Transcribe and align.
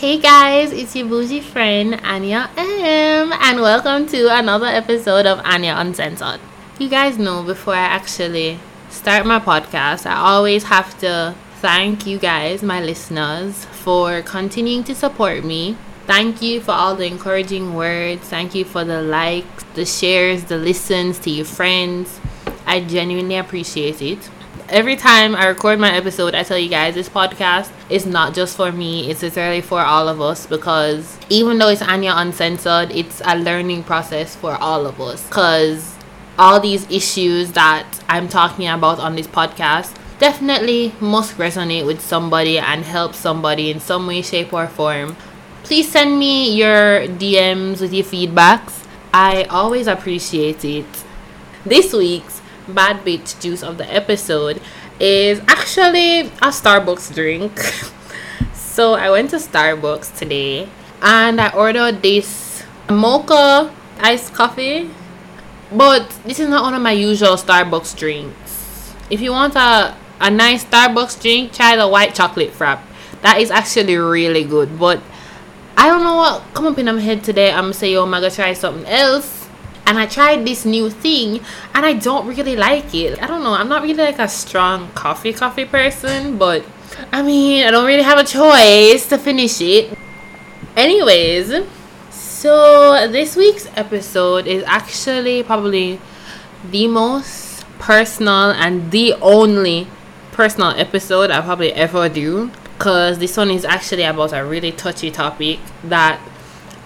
Hey 0.00 0.16
guys, 0.18 0.72
it's 0.72 0.96
your 0.96 1.08
bougie 1.08 1.42
friend 1.42 2.00
Anya 2.02 2.48
M, 2.56 3.34
and 3.34 3.60
welcome 3.60 4.06
to 4.06 4.34
another 4.34 4.64
episode 4.64 5.26
of 5.26 5.40
Anya 5.44 5.74
Uncensored. 5.76 6.40
You 6.78 6.88
guys 6.88 7.18
know 7.18 7.42
before 7.42 7.74
I 7.74 7.84
actually 7.84 8.58
start 8.88 9.26
my 9.26 9.38
podcast, 9.38 10.06
I 10.06 10.16
always 10.16 10.64
have 10.64 10.98
to 11.00 11.34
thank 11.56 12.06
you 12.06 12.18
guys, 12.18 12.62
my 12.62 12.80
listeners, 12.80 13.66
for 13.66 14.22
continuing 14.22 14.84
to 14.84 14.94
support 14.94 15.44
me. 15.44 15.76
Thank 16.06 16.40
you 16.40 16.62
for 16.62 16.72
all 16.72 16.96
the 16.96 17.04
encouraging 17.04 17.74
words. 17.74 18.26
Thank 18.26 18.54
you 18.54 18.64
for 18.64 18.84
the 18.84 19.02
likes, 19.02 19.64
the 19.74 19.84
shares, 19.84 20.44
the 20.44 20.56
listens 20.56 21.18
to 21.18 21.30
your 21.30 21.44
friends. 21.44 22.20
I 22.66 22.80
genuinely 22.80 23.36
appreciate 23.36 24.00
it 24.00 24.30
every 24.70 24.96
time 24.96 25.34
I 25.34 25.46
record 25.46 25.80
my 25.80 25.92
episode, 25.92 26.34
I 26.34 26.44
tell 26.44 26.58
you 26.58 26.68
guys 26.68 26.94
this 26.94 27.08
podcast 27.08 27.70
is 27.90 28.06
not 28.06 28.34
just 28.34 28.56
for 28.56 28.70
me, 28.70 29.10
it's 29.10 29.22
literally 29.22 29.60
for 29.60 29.80
all 29.80 30.08
of 30.08 30.20
us 30.20 30.46
because 30.46 31.18
even 31.28 31.58
though 31.58 31.68
it's 31.68 31.82
Anya 31.82 32.12
Uncensored, 32.16 32.90
it's 32.92 33.20
a 33.24 33.36
learning 33.36 33.82
process 33.82 34.36
for 34.36 34.54
all 34.54 34.86
of 34.86 35.00
us. 35.00 35.26
Because 35.26 35.96
all 36.38 36.60
these 36.60 36.88
issues 36.90 37.52
that 37.52 37.86
I'm 38.08 38.28
talking 38.28 38.68
about 38.68 39.00
on 39.00 39.16
this 39.16 39.26
podcast 39.26 39.94
definitely 40.18 40.94
must 41.00 41.36
resonate 41.36 41.84
with 41.84 42.00
somebody 42.00 42.58
and 42.58 42.84
help 42.84 43.14
somebody 43.14 43.70
in 43.70 43.80
some 43.80 44.06
way, 44.06 44.22
shape, 44.22 44.52
or 44.52 44.68
form. 44.68 45.16
Please 45.64 45.90
send 45.90 46.18
me 46.18 46.54
your 46.56 47.06
DMs 47.08 47.80
with 47.80 47.92
your 47.92 48.04
feedbacks. 48.04 48.86
I 49.12 49.44
always 49.44 49.88
appreciate 49.88 50.64
it. 50.64 50.86
This 51.64 51.92
week's 51.92 52.39
bad 52.68 53.04
bitch 53.04 53.40
juice 53.40 53.62
of 53.62 53.78
the 53.78 53.92
episode 53.92 54.60
is 54.98 55.40
actually 55.48 56.20
a 56.20 56.50
Starbucks 56.52 57.14
drink. 57.14 57.58
so 58.54 58.94
I 58.94 59.10
went 59.10 59.30
to 59.30 59.36
Starbucks 59.36 60.16
today 60.16 60.68
and 61.02 61.40
I 61.40 61.50
ordered 61.50 62.02
this 62.02 62.62
mocha 62.88 63.72
iced 63.98 64.34
coffee. 64.34 64.90
But 65.72 66.10
this 66.24 66.40
is 66.40 66.48
not 66.48 66.64
one 66.64 66.74
of 66.74 66.82
my 66.82 66.92
usual 66.92 67.36
Starbucks 67.36 67.96
drinks. 67.96 68.94
If 69.08 69.20
you 69.20 69.30
want 69.30 69.54
a, 69.54 69.96
a 70.20 70.30
nice 70.30 70.64
Starbucks 70.64 71.20
drink, 71.22 71.52
try 71.52 71.76
the 71.76 71.88
white 71.88 72.14
chocolate 72.14 72.50
frap. 72.50 72.80
That 73.22 73.40
is 73.40 73.50
actually 73.50 73.96
really 73.96 74.44
good. 74.44 74.78
But 74.78 75.00
I 75.76 75.86
don't 75.86 76.02
know 76.02 76.16
what 76.16 76.42
come 76.54 76.66
up 76.66 76.78
in 76.78 76.86
my 76.86 77.00
head 77.00 77.22
today. 77.22 77.52
I'm 77.52 77.64
gonna 77.64 77.74
say, 77.74 77.92
yo, 77.92 78.02
I'm 78.02 78.10
gonna 78.10 78.30
try 78.30 78.52
something 78.52 78.86
else 78.86 79.39
and 79.86 79.98
I 79.98 80.06
tried 80.06 80.46
this 80.46 80.64
new 80.64 80.90
thing 80.90 81.40
and 81.74 81.84
I 81.86 81.94
don't 81.94 82.26
really 82.26 82.56
like 82.56 82.94
it. 82.94 83.22
I 83.22 83.26
don't 83.26 83.42
know, 83.42 83.54
I'm 83.54 83.68
not 83.68 83.82
really 83.82 83.94
like 83.94 84.18
a 84.18 84.28
strong 84.28 84.90
coffee 84.92 85.32
coffee 85.32 85.64
person, 85.64 86.38
but 86.38 86.64
I 87.12 87.22
mean, 87.22 87.66
I 87.66 87.70
don't 87.70 87.86
really 87.86 88.02
have 88.02 88.18
a 88.18 88.24
choice 88.24 89.08
to 89.08 89.18
finish 89.18 89.60
it. 89.60 89.96
Anyways, 90.76 91.66
so 92.10 93.08
this 93.08 93.36
week's 93.36 93.66
episode 93.76 94.46
is 94.46 94.62
actually 94.66 95.42
probably 95.42 96.00
the 96.70 96.86
most 96.88 97.64
personal 97.78 98.50
and 98.52 98.90
the 98.90 99.14
only 99.14 99.88
personal 100.32 100.70
episode 100.70 101.30
I'll 101.30 101.42
probably 101.42 101.72
ever 101.72 102.08
do 102.08 102.50
because 102.78 103.18
this 103.18 103.36
one 103.36 103.50
is 103.50 103.64
actually 103.64 104.04
about 104.04 104.32
a 104.32 104.44
really 104.44 104.72
touchy 104.72 105.10
topic 105.10 105.58
that 105.84 106.18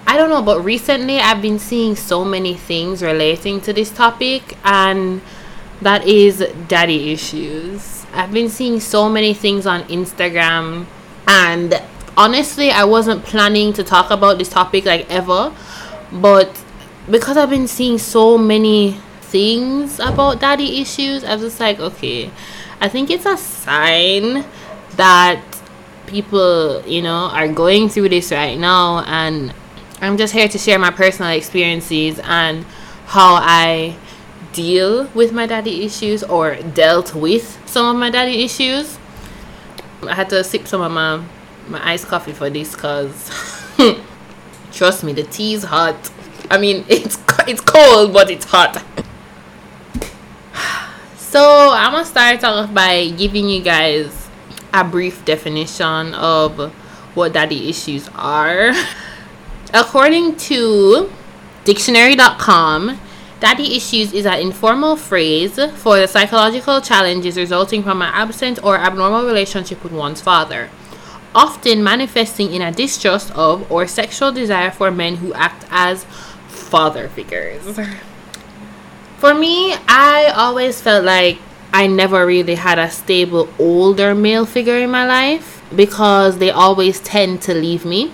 I 0.06 0.16
don't 0.16 0.28
know, 0.28 0.42
but 0.42 0.62
recently 0.62 1.18
I've 1.18 1.40
been 1.40 1.58
seeing 1.58 1.96
so 1.96 2.24
many 2.24 2.54
things 2.54 3.02
relating 3.02 3.60
to 3.62 3.72
this 3.72 3.90
topic, 3.90 4.56
and 4.62 5.22
that 5.80 6.06
is 6.06 6.46
daddy 6.68 7.12
issues. 7.12 8.06
I've 8.12 8.32
been 8.32 8.48
seeing 8.48 8.80
so 8.80 9.08
many 9.08 9.34
things 9.34 9.66
on 9.66 9.82
Instagram, 9.84 10.86
and 11.26 11.82
honestly, 12.16 12.70
I 12.70 12.84
wasn't 12.84 13.24
planning 13.24 13.72
to 13.72 13.82
talk 13.82 14.10
about 14.10 14.38
this 14.38 14.50
topic 14.50 14.84
like 14.84 15.10
ever, 15.10 15.52
but 16.12 16.62
because 17.10 17.36
I've 17.36 17.50
been 17.50 17.66
seeing 17.66 17.98
so 17.98 18.38
many 18.38 19.00
things 19.22 19.98
about 19.98 20.38
daddy 20.38 20.80
issues, 20.80 21.24
I 21.24 21.34
was 21.34 21.42
just 21.42 21.60
like, 21.60 21.80
okay, 21.80 22.30
I 22.80 22.88
think 22.88 23.10
it's 23.10 23.26
a 23.26 23.36
sign 23.36 24.44
that 24.96 25.42
people, 26.06 26.82
you 26.86 27.02
know, 27.02 27.30
are 27.32 27.48
going 27.48 27.88
through 27.88 28.10
this 28.10 28.30
right 28.30 28.58
now, 28.58 29.02
and 29.06 29.52
I'm 30.04 30.18
just 30.18 30.34
here 30.34 30.48
to 30.48 30.58
share 30.58 30.78
my 30.78 30.90
personal 30.90 31.30
experiences 31.30 32.20
and 32.22 32.66
how 33.06 33.36
I 33.40 33.96
deal 34.52 35.08
with 35.14 35.32
my 35.32 35.46
daddy 35.46 35.82
issues 35.82 36.22
or 36.22 36.56
dealt 36.56 37.14
with 37.14 37.58
some 37.66 37.86
of 37.86 37.98
my 37.98 38.10
daddy 38.10 38.44
issues. 38.44 38.98
I 40.02 40.14
had 40.14 40.28
to 40.28 40.44
sip 40.44 40.66
some 40.66 40.82
of 40.82 40.92
my 40.92 41.24
my 41.68 41.92
iced 41.92 42.06
coffee 42.06 42.34
for 42.34 42.50
this 42.50 42.74
because 42.74 43.30
trust 44.72 45.04
me, 45.04 45.14
the 45.14 45.22
tea 45.22 45.54
is 45.54 45.64
hot. 45.64 46.10
I 46.50 46.58
mean, 46.58 46.84
it's 46.88 47.16
it's 47.48 47.62
cold, 47.62 48.12
but 48.12 48.30
it's 48.30 48.44
hot. 48.44 48.84
so 51.16 51.70
I'm 51.72 51.92
gonna 51.92 52.04
start 52.04 52.44
off 52.44 52.74
by 52.74 53.08
giving 53.08 53.48
you 53.48 53.62
guys 53.62 54.28
a 54.74 54.84
brief 54.84 55.24
definition 55.24 56.12
of 56.12 56.74
what 57.14 57.32
daddy 57.32 57.70
issues 57.70 58.10
are. 58.14 58.74
According 59.76 60.36
to 60.36 61.10
dictionary.com, 61.64 63.00
daddy 63.40 63.74
issues 63.74 64.12
is 64.12 64.24
an 64.24 64.38
informal 64.38 64.94
phrase 64.94 65.56
for 65.82 65.98
the 65.98 66.06
psychological 66.06 66.80
challenges 66.80 67.36
resulting 67.36 67.82
from 67.82 68.00
an 68.00 68.12
absent 68.14 68.62
or 68.62 68.76
abnormal 68.78 69.26
relationship 69.26 69.82
with 69.82 69.92
one's 69.92 70.20
father, 70.20 70.70
often 71.34 71.82
manifesting 71.82 72.52
in 72.52 72.62
a 72.62 72.70
distrust 72.70 73.32
of 73.32 73.68
or 73.68 73.88
sexual 73.88 74.30
desire 74.30 74.70
for 74.70 74.92
men 74.92 75.16
who 75.16 75.34
act 75.34 75.66
as 75.70 76.04
father 76.46 77.08
figures. 77.08 77.76
For 79.18 79.34
me, 79.34 79.74
I 79.88 80.32
always 80.36 80.80
felt 80.80 81.04
like 81.04 81.40
I 81.72 81.88
never 81.88 82.24
really 82.24 82.54
had 82.54 82.78
a 82.78 82.92
stable 82.92 83.48
older 83.58 84.14
male 84.14 84.46
figure 84.46 84.78
in 84.78 84.90
my 84.90 85.04
life 85.04 85.64
because 85.74 86.38
they 86.38 86.52
always 86.52 87.00
tend 87.00 87.42
to 87.42 87.54
leave 87.54 87.84
me 87.84 88.12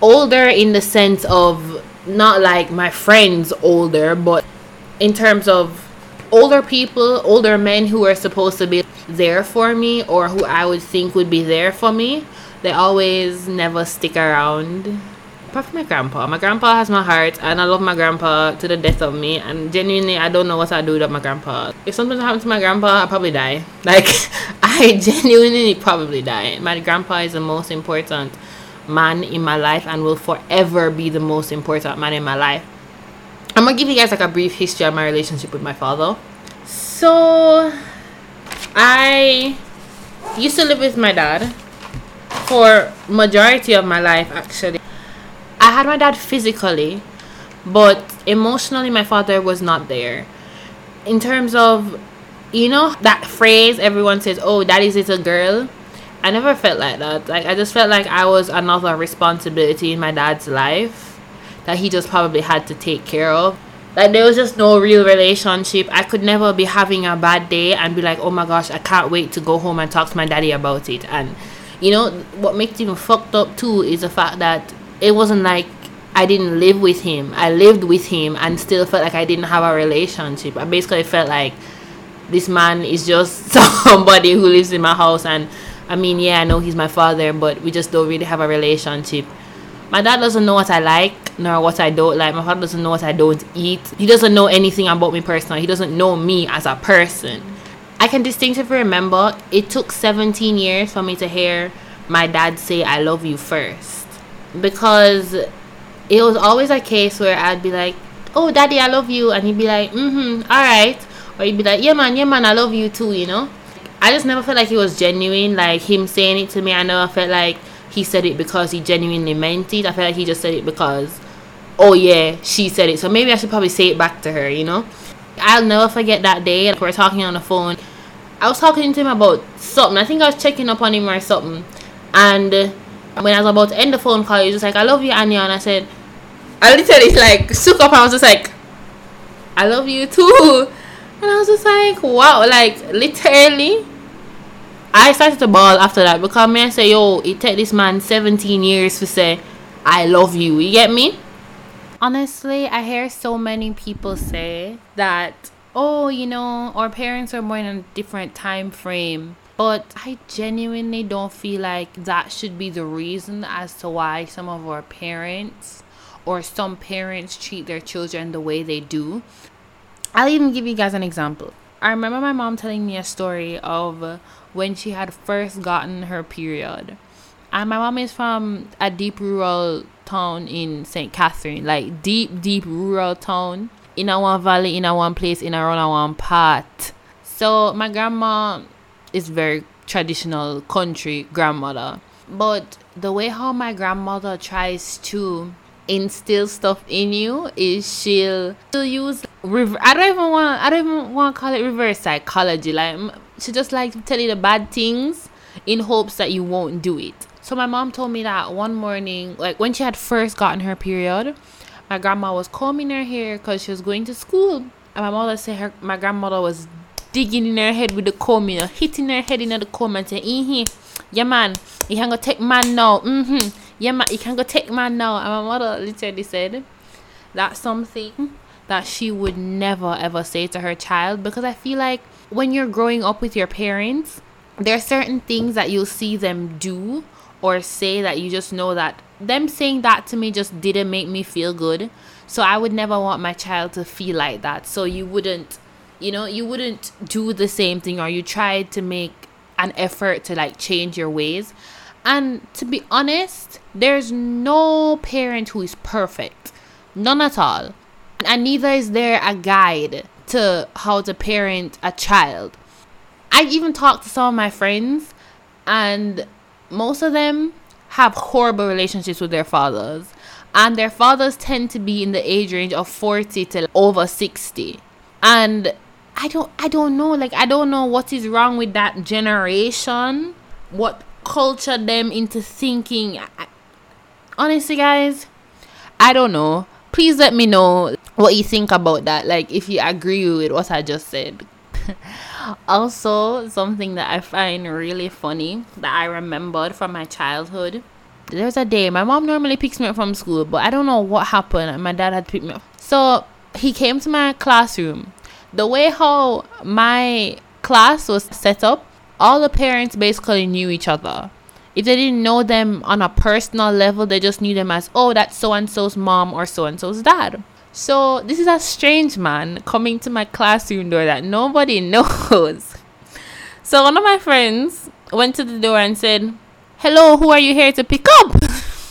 older 0.00 0.44
in 0.48 0.72
the 0.72 0.80
sense 0.80 1.24
of 1.26 1.84
not 2.06 2.40
like 2.40 2.70
my 2.70 2.90
friends 2.90 3.52
older, 3.62 4.14
but 4.14 4.44
in 4.98 5.12
terms 5.12 5.48
of 5.48 5.86
older 6.30 6.62
people, 6.62 7.20
older 7.24 7.58
men 7.58 7.86
who 7.86 8.06
are 8.06 8.14
supposed 8.14 8.58
to 8.58 8.66
be 8.66 8.84
there 9.08 9.42
for 9.42 9.74
me 9.74 10.04
or 10.04 10.28
who 10.28 10.44
I 10.44 10.64
would 10.66 10.82
think 10.82 11.14
would 11.14 11.30
be 11.30 11.42
there 11.42 11.72
for 11.72 11.92
me, 11.92 12.24
they 12.62 12.72
always 12.72 13.48
never 13.48 13.84
stick 13.84 14.16
around. 14.16 15.00
Apart 15.48 15.64
from 15.64 15.74
my 15.74 15.82
grandpa. 15.82 16.28
My 16.28 16.38
grandpa 16.38 16.74
has 16.74 16.88
my 16.88 17.02
heart 17.02 17.42
and 17.42 17.60
I 17.60 17.64
love 17.64 17.80
my 17.80 17.96
grandpa 17.96 18.52
to 18.52 18.68
the 18.68 18.76
death 18.76 19.02
of 19.02 19.14
me 19.14 19.38
and 19.38 19.72
genuinely 19.72 20.16
I 20.16 20.28
don't 20.28 20.46
know 20.46 20.56
what 20.56 20.70
I'd 20.70 20.86
do 20.86 20.92
without 20.92 21.10
my 21.10 21.18
grandpa. 21.18 21.72
If 21.86 21.96
something 21.96 22.18
happened 22.20 22.42
to 22.42 22.48
my 22.48 22.60
grandpa, 22.60 23.02
I'd 23.02 23.08
probably 23.08 23.32
die. 23.32 23.64
Like 23.84 24.06
I 24.62 24.98
genuinely 25.02 25.74
probably 25.74 26.22
die. 26.22 26.58
My 26.60 26.78
grandpa 26.78 27.18
is 27.20 27.32
the 27.32 27.40
most 27.40 27.72
important 27.72 28.32
man 28.88 29.22
in 29.22 29.42
my 29.42 29.56
life 29.56 29.86
and 29.86 30.02
will 30.02 30.16
forever 30.16 30.90
be 30.90 31.10
the 31.10 31.20
most 31.20 31.52
important 31.52 31.98
man 31.98 32.12
in 32.12 32.22
my 32.22 32.34
life. 32.34 32.64
I'm 33.56 33.64
gonna 33.64 33.76
give 33.76 33.88
you 33.88 33.94
guys 33.96 34.10
like 34.10 34.20
a 34.20 34.28
brief 34.28 34.54
history 34.54 34.86
of 34.86 34.94
my 34.94 35.04
relationship 35.04 35.52
with 35.52 35.62
my 35.62 35.72
father. 35.72 36.16
So, 36.64 37.72
I 38.74 39.56
used 40.38 40.56
to 40.56 40.64
live 40.64 40.78
with 40.78 40.96
my 40.96 41.12
dad 41.12 41.52
for 42.46 42.92
majority 43.08 43.72
of 43.74 43.84
my 43.84 44.00
life 44.00 44.30
actually. 44.32 44.80
I 45.60 45.72
had 45.72 45.86
my 45.86 45.96
dad 45.96 46.16
physically, 46.16 47.02
but 47.66 48.02
emotionally 48.26 48.90
my 48.90 49.04
father 49.04 49.40
was 49.40 49.60
not 49.60 49.88
there. 49.88 50.26
In 51.06 51.20
terms 51.20 51.54
of 51.54 51.98
you 52.52 52.68
know 52.68 52.94
that 53.02 53.24
phrase 53.26 53.78
everyone 53.78 54.20
says, 54.20 54.38
"Oh, 54.42 54.64
daddy's 54.64 54.96
little 54.96 55.18
girl." 55.18 55.68
I 56.22 56.30
never 56.30 56.54
felt 56.54 56.78
like 56.78 56.98
that. 56.98 57.28
Like 57.28 57.46
I 57.46 57.54
just 57.54 57.72
felt 57.72 57.90
like 57.90 58.06
I 58.06 58.26
was 58.26 58.48
another 58.48 58.96
responsibility 58.96 59.92
in 59.92 59.98
my 59.98 60.10
dad's 60.10 60.48
life 60.48 61.18
that 61.64 61.78
he 61.78 61.88
just 61.88 62.08
probably 62.08 62.40
had 62.40 62.66
to 62.66 62.74
take 62.74 63.04
care 63.04 63.32
of. 63.32 63.58
Like 63.96 64.12
there 64.12 64.24
was 64.24 64.36
just 64.36 64.56
no 64.56 64.78
real 64.78 65.04
relationship. 65.04 65.88
I 65.90 66.02
could 66.02 66.22
never 66.22 66.52
be 66.52 66.64
having 66.64 67.06
a 67.06 67.16
bad 67.16 67.48
day 67.48 67.74
and 67.74 67.96
be 67.96 68.02
like, 68.02 68.18
"Oh 68.20 68.30
my 68.30 68.46
gosh, 68.46 68.70
I 68.70 68.78
can't 68.78 69.10
wait 69.10 69.32
to 69.32 69.40
go 69.40 69.58
home 69.58 69.78
and 69.78 69.90
talk 69.90 70.10
to 70.10 70.16
my 70.16 70.26
daddy 70.26 70.52
about 70.52 70.88
it." 70.88 71.04
And 71.10 71.34
you 71.80 71.90
know 71.90 72.10
what 72.36 72.54
makes 72.54 72.80
even 72.80 72.94
fucked 72.94 73.34
up 73.34 73.56
too 73.56 73.82
is 73.82 74.02
the 74.02 74.10
fact 74.10 74.38
that 74.38 74.72
it 75.00 75.12
wasn't 75.12 75.42
like 75.42 75.66
I 76.14 76.26
didn't 76.26 76.60
live 76.60 76.80
with 76.80 77.02
him. 77.02 77.32
I 77.34 77.50
lived 77.50 77.84
with 77.84 78.06
him 78.06 78.36
and 78.36 78.60
still 78.60 78.84
felt 78.84 79.02
like 79.02 79.14
I 79.14 79.24
didn't 79.24 79.44
have 79.44 79.62
a 79.62 79.74
relationship. 79.74 80.56
I 80.56 80.64
basically 80.64 81.02
felt 81.02 81.28
like 81.28 81.54
this 82.30 82.48
man 82.48 82.82
is 82.82 83.06
just 83.06 83.46
somebody 83.84 84.32
who 84.32 84.46
lives 84.46 84.72
in 84.72 84.82
my 84.82 84.94
house 84.94 85.24
and 85.24 85.48
I 85.90 85.96
mean, 85.96 86.20
yeah, 86.20 86.40
I 86.40 86.44
know 86.44 86.60
he's 86.60 86.76
my 86.76 86.88
father, 86.88 87.32
but 87.32 87.60
we 87.62 87.70
just 87.70 87.90
don't 87.92 88.08
really 88.08 88.24
have 88.24 88.40
a 88.40 88.48
relationship. 88.48 89.26
My 89.90 90.00
dad 90.02 90.18
doesn't 90.20 90.46
know 90.46 90.54
what 90.54 90.70
I 90.70 90.78
like 90.78 91.38
nor 91.38 91.60
what 91.60 91.80
I 91.80 91.90
don't 91.90 92.16
like. 92.16 92.34
My 92.34 92.44
father 92.44 92.60
doesn't 92.62 92.82
know 92.82 92.90
what 92.90 93.02
I 93.02 93.12
don't 93.12 93.44
eat. 93.54 93.80
He 93.98 94.06
doesn't 94.06 94.32
know 94.32 94.46
anything 94.46 94.86
about 94.88 95.12
me 95.12 95.20
personally. 95.20 95.60
He 95.60 95.66
doesn't 95.66 95.96
know 95.96 96.14
me 96.16 96.46
as 96.46 96.64
a 96.66 96.76
person. 96.76 97.42
I 97.98 98.08
can 98.08 98.22
distinctively 98.22 98.78
remember 98.78 99.36
it 99.50 99.68
took 99.68 99.92
17 99.92 100.56
years 100.58 100.92
for 100.92 101.02
me 101.02 101.16
to 101.16 101.26
hear 101.28 101.72
my 102.08 102.26
dad 102.26 102.58
say, 102.58 102.82
I 102.84 103.00
love 103.00 103.24
you 103.24 103.36
first. 103.36 104.06
because 104.60 105.34
it 105.34 106.22
was 106.22 106.36
always 106.36 106.70
a 106.70 106.80
case 106.80 107.20
where 107.20 107.38
I'd 107.38 107.62
be 107.62 107.70
like, 107.70 107.94
"Oh, 108.34 108.50
daddy, 108.50 108.80
I 108.80 108.88
love 108.88 109.08
you," 109.10 109.30
and 109.32 109.44
he'd 109.44 109.58
be 109.58 109.66
like, 109.66 109.92
"Mm-hmm, 109.92 110.42
all 110.50 110.62
right," 110.62 110.98
or 111.38 111.44
he'd 111.44 111.56
be 111.56 111.62
like, 111.62 111.82
"Yeah, 111.82 111.92
man, 111.94 112.16
yeah, 112.16 112.24
man, 112.24 112.44
I 112.44 112.52
love 112.52 112.74
you 112.74 112.88
too," 112.88 113.12
you 113.12 113.26
know. 113.26 113.48
I 114.02 114.12
just 114.12 114.24
never 114.26 114.42
felt 114.42 114.56
like 114.56 114.70
it 114.70 114.76
was 114.76 114.98
genuine. 114.98 115.56
Like 115.56 115.82
him 115.82 116.06
saying 116.06 116.44
it 116.44 116.50
to 116.50 116.62
me, 116.62 116.72
I 116.72 116.82
never 116.82 117.12
felt 117.12 117.30
like 117.30 117.58
he 117.90 118.04
said 118.04 118.24
it 118.24 118.36
because 118.36 118.70
he 118.70 118.80
genuinely 118.80 119.34
meant 119.34 119.72
it. 119.74 119.86
I 119.86 119.92
felt 119.92 120.06
like 120.06 120.14
he 120.16 120.24
just 120.24 120.40
said 120.40 120.54
it 120.54 120.64
because, 120.64 121.20
oh 121.78 121.92
yeah, 121.94 122.36
she 122.42 122.68
said 122.68 122.88
it. 122.88 122.98
So 122.98 123.08
maybe 123.08 123.32
I 123.32 123.36
should 123.36 123.50
probably 123.50 123.68
say 123.68 123.88
it 123.88 123.98
back 123.98 124.22
to 124.22 124.32
her, 124.32 124.48
you 124.48 124.64
know. 124.64 124.86
I'll 125.38 125.64
never 125.64 125.88
forget 125.88 126.22
that 126.22 126.44
day. 126.44 126.70
Like 126.70 126.80
we 126.80 126.88
are 126.88 126.92
talking 126.92 127.22
on 127.24 127.34
the 127.34 127.40
phone. 127.40 127.76
I 128.40 128.48
was 128.48 128.58
talking 128.58 128.92
to 128.92 129.00
him 129.00 129.06
about 129.06 129.42
something. 129.58 129.98
I 129.98 130.04
think 130.04 130.22
I 130.22 130.26
was 130.26 130.42
checking 130.42 130.68
up 130.68 130.80
on 130.80 130.94
him 130.94 131.08
or 131.08 131.20
something. 131.20 131.64
And 132.14 132.52
when 133.22 133.34
I 133.34 133.40
was 133.40 133.50
about 133.50 133.68
to 133.70 133.78
end 133.78 133.92
the 133.92 133.98
phone 133.98 134.24
call, 134.24 134.40
he 134.40 134.46
was 134.46 134.54
just 134.54 134.62
like, 134.62 134.76
"I 134.76 134.82
love 134.82 135.02
you, 135.02 135.12
Anya," 135.12 135.40
and 135.40 135.52
I 135.52 135.58
said, 135.58 135.86
I 136.62 136.74
literally 136.74 137.14
like 137.14 137.54
shook 137.54 137.80
up. 137.80 137.92
I 137.92 138.02
was 138.02 138.12
just 138.12 138.22
like, 138.22 138.50
"I 139.56 139.66
love 139.66 139.88
you 139.88 140.06
too," 140.06 140.68
and 141.22 141.30
I 141.30 141.36
was 141.36 141.46
just 141.48 141.64
like, 141.64 142.02
"Wow!" 142.02 142.40
Like 142.46 142.92
literally, 142.92 143.86
I 144.92 145.12
started 145.12 145.38
to 145.38 145.46
ball 145.46 145.78
after 145.78 146.02
that 146.02 146.20
because 146.20 146.48
me 146.48 146.62
I 146.62 146.70
say, 146.70 146.90
"Yo, 146.90 147.20
it 147.20 147.40
take 147.40 147.56
this 147.56 147.72
man 147.72 148.00
17 148.00 148.62
years 148.62 148.98
to 148.98 149.06
say 149.06 149.38
I 149.86 150.06
love 150.06 150.34
you." 150.34 150.58
You 150.58 150.72
get 150.72 150.90
me? 150.90 151.18
Honestly, 152.02 152.66
I 152.66 152.82
hear 152.82 153.08
so 153.08 153.38
many 153.38 153.70
people 153.70 154.16
say 154.16 154.78
that, 154.96 155.50
"Oh, 155.76 156.08
you 156.08 156.26
know, 156.26 156.72
our 156.74 156.90
parents 156.90 157.32
are 157.34 157.42
born 157.42 157.66
in 157.66 157.76
a 157.78 157.84
different 157.94 158.34
time 158.34 158.70
frame." 158.70 159.36
But 159.56 159.92
I 159.94 160.18
genuinely 160.26 161.02
don't 161.02 161.32
feel 161.32 161.60
like 161.60 161.92
that 162.04 162.32
should 162.32 162.58
be 162.58 162.70
the 162.70 162.84
reason 162.84 163.44
as 163.44 163.74
to 163.80 163.88
why 163.88 164.24
some 164.24 164.48
of 164.48 164.66
our 164.66 164.82
parents 164.82 165.82
or 166.24 166.42
some 166.42 166.76
parents 166.76 167.36
treat 167.36 167.66
their 167.66 167.80
children 167.80 168.32
the 168.32 168.40
way 168.40 168.62
they 168.62 168.80
do. 168.80 169.22
I'll 170.14 170.28
even 170.28 170.52
give 170.52 170.66
you 170.66 170.74
guys 170.74 170.94
an 170.94 171.02
example. 171.02 171.52
I 171.82 171.90
remember 171.90 172.20
my 172.20 172.32
mom 172.32 172.56
telling 172.56 172.86
me 172.86 172.96
a 172.96 173.04
story 173.04 173.58
of 173.60 174.20
when 174.52 174.74
she 174.74 174.90
had 174.90 175.12
first 175.12 175.62
gotten 175.62 176.04
her 176.04 176.22
period. 176.22 176.96
And 177.52 177.70
my 177.70 177.78
mom 177.78 177.98
is 177.98 178.12
from 178.12 178.68
a 178.80 178.90
deep 178.90 179.18
rural 179.20 179.84
town 180.04 180.46
in 180.48 180.84
St. 180.84 181.12
Catherine, 181.12 181.64
like 181.64 182.02
deep, 182.02 182.40
deep 182.40 182.64
rural 182.64 183.14
town 183.16 183.70
in 183.96 184.08
a 184.08 184.20
one 184.20 184.42
valley, 184.42 184.76
in 184.76 184.84
a 184.84 184.94
one 184.94 185.14
place, 185.14 185.42
in 185.42 185.54
a 185.54 185.88
one 185.88 186.14
part. 186.14 186.92
So 187.22 187.72
my 187.72 187.88
grandma 187.88 188.62
is 189.12 189.28
very 189.28 189.64
traditional 189.86 190.60
country 190.62 191.26
grandmother. 191.32 192.00
But 192.28 192.78
the 192.96 193.12
way 193.12 193.28
how 193.28 193.52
my 193.52 193.72
grandmother 193.72 194.36
tries 194.36 194.98
to 194.98 195.52
instill 195.88 196.46
stuff 196.46 196.84
in 196.88 197.12
you 197.12 197.50
is 197.56 198.00
she'll, 198.00 198.54
she'll 198.72 198.84
use 198.84 199.24
rev- 199.42 199.76
I 199.80 199.94
don't 199.94 200.12
even 200.12 200.30
want 200.30 200.62
I 200.62 200.70
don't 200.70 200.86
even 200.86 201.14
want 201.14 201.34
to 201.34 201.40
call 201.40 201.52
it 201.52 201.62
reverse 201.62 201.98
psychology. 201.98 202.72
Like 202.72 202.96
she 203.40 203.52
just 203.52 203.72
like 203.72 203.92
to 203.92 204.00
tell 204.02 204.18
you 204.18 204.28
the 204.28 204.36
bad 204.36 204.70
things 204.70 205.28
in 205.66 205.80
hopes 205.80 206.16
that 206.16 206.32
you 206.32 206.44
won't 206.44 206.82
do 206.82 206.98
it. 206.98 207.26
So 207.42 207.56
my 207.56 207.66
mom 207.66 207.90
told 207.90 208.12
me 208.12 208.22
that 208.22 208.52
one 208.52 208.74
morning, 208.74 209.36
like 209.36 209.58
when 209.58 209.72
she 209.72 209.82
had 209.82 209.96
first 209.96 210.36
gotten 210.36 210.60
her 210.60 210.76
period, 210.76 211.34
my 211.88 211.98
grandma 211.98 212.34
was 212.34 212.48
combing 212.48 212.90
her 212.90 213.04
hair 213.04 213.38
because 213.38 213.64
she 213.64 213.70
was 213.70 213.80
going 213.80 214.04
to 214.04 214.14
school. 214.14 214.56
And 214.56 215.04
my 215.04 215.10
mother 215.10 215.36
said 215.36 215.58
her 215.58 215.72
my 215.80 215.96
grandmother 215.96 216.40
was 216.40 216.68
digging 217.12 217.46
in 217.46 217.56
her 217.56 217.72
head 217.72 217.92
with 217.92 218.04
the 218.04 218.12
comb, 218.12 218.48
you 218.48 218.60
know, 218.60 218.66
hitting 218.66 219.08
her 219.08 219.22
head 219.22 219.40
in 219.40 219.48
the 219.48 219.66
comb 219.66 219.96
and 219.96 220.08
saying, 220.08 220.22
mm-hmm, 220.22 221.04
yeah 221.10 221.24
man, 221.24 221.54
you 221.88 221.96
can 221.96 222.08
go 222.10 222.16
take 222.16 222.40
man 222.40 222.74
now. 222.74 223.00
Mm-hmm. 223.00 223.48
Yeah 223.78 223.92
man, 223.92 224.06
you 224.10 224.18
can 224.18 224.36
go 224.36 224.42
take 224.42 224.70
man 224.70 224.96
now. 224.96 225.16
And 225.16 225.26
my 225.26 225.58
mother 225.58 225.84
literally 225.84 226.22
said 226.22 226.64
that's 227.34 227.58
something 227.58 228.34
that 228.68 228.86
she 228.86 229.10
would 229.10 229.36
never 229.36 229.96
ever 229.98 230.22
say 230.22 230.46
to 230.46 230.60
her 230.60 230.74
child 230.74 231.22
because 231.22 231.42
I 231.42 231.52
feel 231.52 231.78
like 231.78 232.00
when 232.30 232.52
you're 232.52 232.66
growing 232.66 233.04
up 233.04 233.20
with 233.20 233.36
your 233.36 233.46
parents, 233.46 234.20
there 234.58 234.76
are 234.76 234.80
certain 234.80 235.20
things 235.20 235.54
that 235.54 235.70
you'll 235.70 235.86
see 235.86 236.16
them 236.16 236.58
do 236.58 237.04
or 237.42 237.60
say 237.60 238.02
that 238.02 238.20
you 238.20 238.30
just 238.30 238.52
know 238.52 238.74
that 238.74 239.00
them 239.20 239.48
saying 239.48 239.82
that 239.82 240.06
to 240.06 240.16
me 240.16 240.30
just 240.30 240.60
didn't 240.60 240.90
make 240.90 241.08
me 241.08 241.22
feel 241.22 241.52
good. 241.52 241.90
So 242.26 242.42
I 242.42 242.56
would 242.58 242.72
never 242.72 242.98
want 242.98 243.20
my 243.20 243.32
child 243.32 243.72
to 243.74 243.84
feel 243.84 244.16
like 244.16 244.42
that. 244.42 244.66
So 244.66 244.84
you 244.84 245.04
wouldn't 245.04 245.58
you 246.00 246.10
know 246.10 246.24
you 246.24 246.44
wouldn't 246.44 246.92
do 247.04 247.32
the 247.32 247.46
same 247.46 247.80
thing 247.80 248.00
or 248.00 248.08
you 248.08 248.22
tried 248.22 248.72
to 248.72 248.82
make 248.82 249.12
an 249.58 249.72
effort 249.76 250.24
to 250.24 250.34
like 250.34 250.56
change 250.56 250.96
your 250.96 251.10
ways 251.10 251.52
and 252.04 252.52
to 252.54 252.64
be 252.64 252.82
honest 252.90 253.60
there's 253.74 254.10
no 254.10 254.96
parent 254.96 255.50
who 255.50 255.60
is 255.60 255.74
perfect 255.76 256.50
none 256.94 257.20
at 257.20 257.38
all 257.38 257.74
and 258.24 258.42
neither 258.42 258.70
is 258.70 258.92
there 258.92 259.20
a 259.22 259.34
guide 259.34 260.08
to 260.30 260.68
how 260.76 261.02
to 261.02 261.14
parent 261.14 261.78
a 261.82 261.92
child. 261.92 262.56
I 263.32 263.42
even 263.44 263.72
talked 263.72 264.04
to 264.04 264.08
some 264.08 264.34
of 264.34 264.36
my 264.36 264.50
friends 264.50 265.14
and 265.66 266.26
most 266.68 267.02
of 267.02 267.12
them 267.12 267.52
have 267.90 268.14
horrible 268.14 268.68
relationships 268.68 269.20
with 269.20 269.30
their 269.30 269.44
fathers. 269.44 270.12
And 270.54 270.76
their 270.76 270.90
fathers 270.90 271.36
tend 271.36 271.70
to 271.70 271.78
be 271.78 272.02
in 272.02 272.12
the 272.12 272.20
age 272.20 272.52
range 272.52 272.72
of 272.72 272.88
40 272.88 273.44
to 273.46 273.68
over 273.74 274.06
60 274.06 274.80
and 275.22 275.74
I 276.16 276.28
don't 276.28 276.50
I 276.58 276.68
don't 276.68 276.96
know 276.96 277.12
like 277.12 277.32
I 277.34 277.46
don't 277.46 277.70
know 277.70 277.84
what 277.84 278.12
is 278.12 278.26
wrong 278.26 278.56
with 278.56 278.72
that 278.72 279.04
generation 279.04 280.34
what 280.70 281.02
culture 281.24 281.76
them 281.78 282.10
into 282.10 282.40
thinking. 282.42 283.18
I, 283.18 283.46
honestly 284.38 284.76
guys 284.76 285.26
I 285.98 286.12
don't 286.12 286.32
know. 286.32 286.66
Please 286.92 287.18
let 287.18 287.34
me 287.34 287.46
know 287.46 287.94
what 288.20 288.34
you 288.34 288.44
think 288.44 288.70
about 288.70 289.04
that. 289.06 289.26
Like 289.26 289.50
if 289.50 289.68
you 289.68 289.80
agree 289.82 290.28
with 290.28 290.52
what 290.52 290.70
I 290.70 290.82
just 290.82 291.08
said. 291.08 291.46
Also 292.66 293.48
something 293.48 293.96
that 293.96 294.10
I 294.10 294.20
find 294.20 294.66
really 294.66 295.08
funny 295.08 295.64
that 295.76 295.92
I 295.92 296.06
remembered 296.06 296.74
from 296.74 296.92
my 296.92 297.04
childhood. 297.04 297.82
There's 298.28 298.56
a 298.56 298.64
day 298.64 298.88
my 298.90 299.04
mom 299.04 299.26
normally 299.26 299.56
picks 299.56 299.78
me 299.78 299.86
up 299.86 299.96
from 299.96 300.14
school 300.14 300.44
but 300.44 300.64
I 300.64 300.70
don't 300.70 300.86
know 300.86 301.00
what 301.00 301.28
happened. 301.28 301.82
My 301.82 301.92
dad 301.92 302.12
had 302.12 302.26
picked 302.26 302.44
me 302.44 302.54
up. 302.54 302.62
So 302.78 303.24
he 303.54 303.72
came 303.72 304.00
to 304.00 304.08
my 304.08 304.32
classroom. 304.34 305.12
The 305.52 305.66
way 305.66 305.90
how 305.90 306.44
my 306.64 307.36
class 307.62 308.08
was 308.08 308.24
set 308.24 308.64
up, 308.64 308.86
all 309.18 309.40
the 309.40 309.48
parents 309.48 309.96
basically 309.96 310.46
knew 310.46 310.70
each 310.70 310.88
other. 310.88 311.30
If 311.76 311.84
they 311.84 311.96
didn't 311.96 312.22
know 312.22 312.42
them 312.42 312.82
on 312.84 313.00
a 313.02 313.08
personal 313.08 313.70
level, 313.70 314.06
they 314.06 314.18
just 314.18 314.40
knew 314.40 314.54
them 314.54 314.70
as, 314.70 314.90
oh, 314.94 315.12
that's 315.12 315.36
so 315.36 315.52
and 315.52 315.70
so's 315.70 315.96
mom 315.96 316.32
or 316.34 316.46
so 316.46 316.66
and 316.66 316.80
so's 316.80 317.02
dad. 317.02 317.42
So 317.72 318.20
this 318.22 318.38
is 318.38 318.46
a 318.46 318.58
strange 318.58 319.16
man 319.16 319.62
coming 319.62 319.98
to 320.00 320.10
my 320.10 320.24
classroom 320.24 320.90
door 320.90 321.04
that 321.04 321.22
nobody 321.22 321.80
knows. 321.94 322.74
So 323.62 323.84
one 323.84 323.96
of 323.96 324.02
my 324.02 324.18
friends 324.18 324.90
went 325.12 325.36
to 325.36 325.44
the 325.44 325.58
door 325.58 325.78
and 325.78 325.96
said, 325.96 326.34
Hello, 326.78 327.16
who 327.16 327.30
are 327.30 327.38
you 327.38 327.54
here 327.54 327.72
to 327.72 327.84
pick 327.84 328.06
up? 328.10 328.34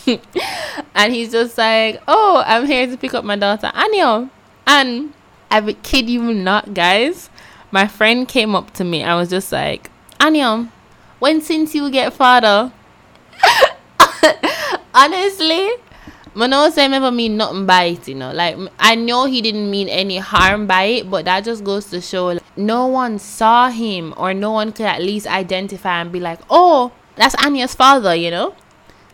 and 0.96 1.14
he's 1.14 1.32
just 1.32 1.58
like, 1.58 2.02
Oh, 2.08 2.44
I'm 2.46 2.66
here 2.66 2.88
to 2.88 2.96
pick 2.96 3.14
up 3.14 3.26
my 3.26 3.36
daughter 3.36 3.72
Anya. 3.74 4.30
And 4.66 5.14
I 5.52 5.74
kid 5.74 6.10
you 6.10 6.22
not, 6.34 6.74
guys. 6.74 7.30
My 7.72 7.88
friend 7.88 8.28
came 8.28 8.56
up 8.56 8.72
to 8.76 8.84
me. 8.84 9.04
I 9.04 9.16
was 9.16 9.30
just 9.30 9.52
like, 9.52 9.92
Anya, 10.20 10.72
when 11.20 11.42
since 11.42 11.76
you 11.76 11.90
get 11.92 12.14
father? 12.14 12.72
Honestly, 14.94 15.70
I 16.42 16.48
know 16.48 16.70
say 16.70 16.88
never 16.88 17.12
mean 17.12 17.38
nothing 17.38 17.66
by 17.66 17.86
it, 17.86 18.08
you 18.08 18.16
know. 18.16 18.32
Like 18.32 18.58
I 18.80 18.96
know 18.96 19.26
he 19.26 19.42
didn't 19.42 19.70
mean 19.70 19.90
any 19.90 20.18
harm 20.18 20.68
by 20.68 20.84
it, 20.84 21.10
but 21.10 21.26
that 21.26 21.44
just 21.44 21.64
goes 21.64 21.86
to 21.88 22.02
show 22.02 22.28
like, 22.28 22.58
no 22.58 22.88
one 22.88 23.20
saw 23.20 23.70
him 23.70 24.14
or 24.18 24.34
no 24.34 24.52
one 24.52 24.72
could 24.72 24.86
at 24.86 25.02
least 25.02 25.28
identify 25.28 26.02
and 26.02 26.12
be 26.12 26.20
like, 26.20 26.40
oh, 26.50 26.92
that's 27.16 27.36
Anya's 27.44 27.76
father, 27.76 28.16
you 28.16 28.32
know. 28.32 28.56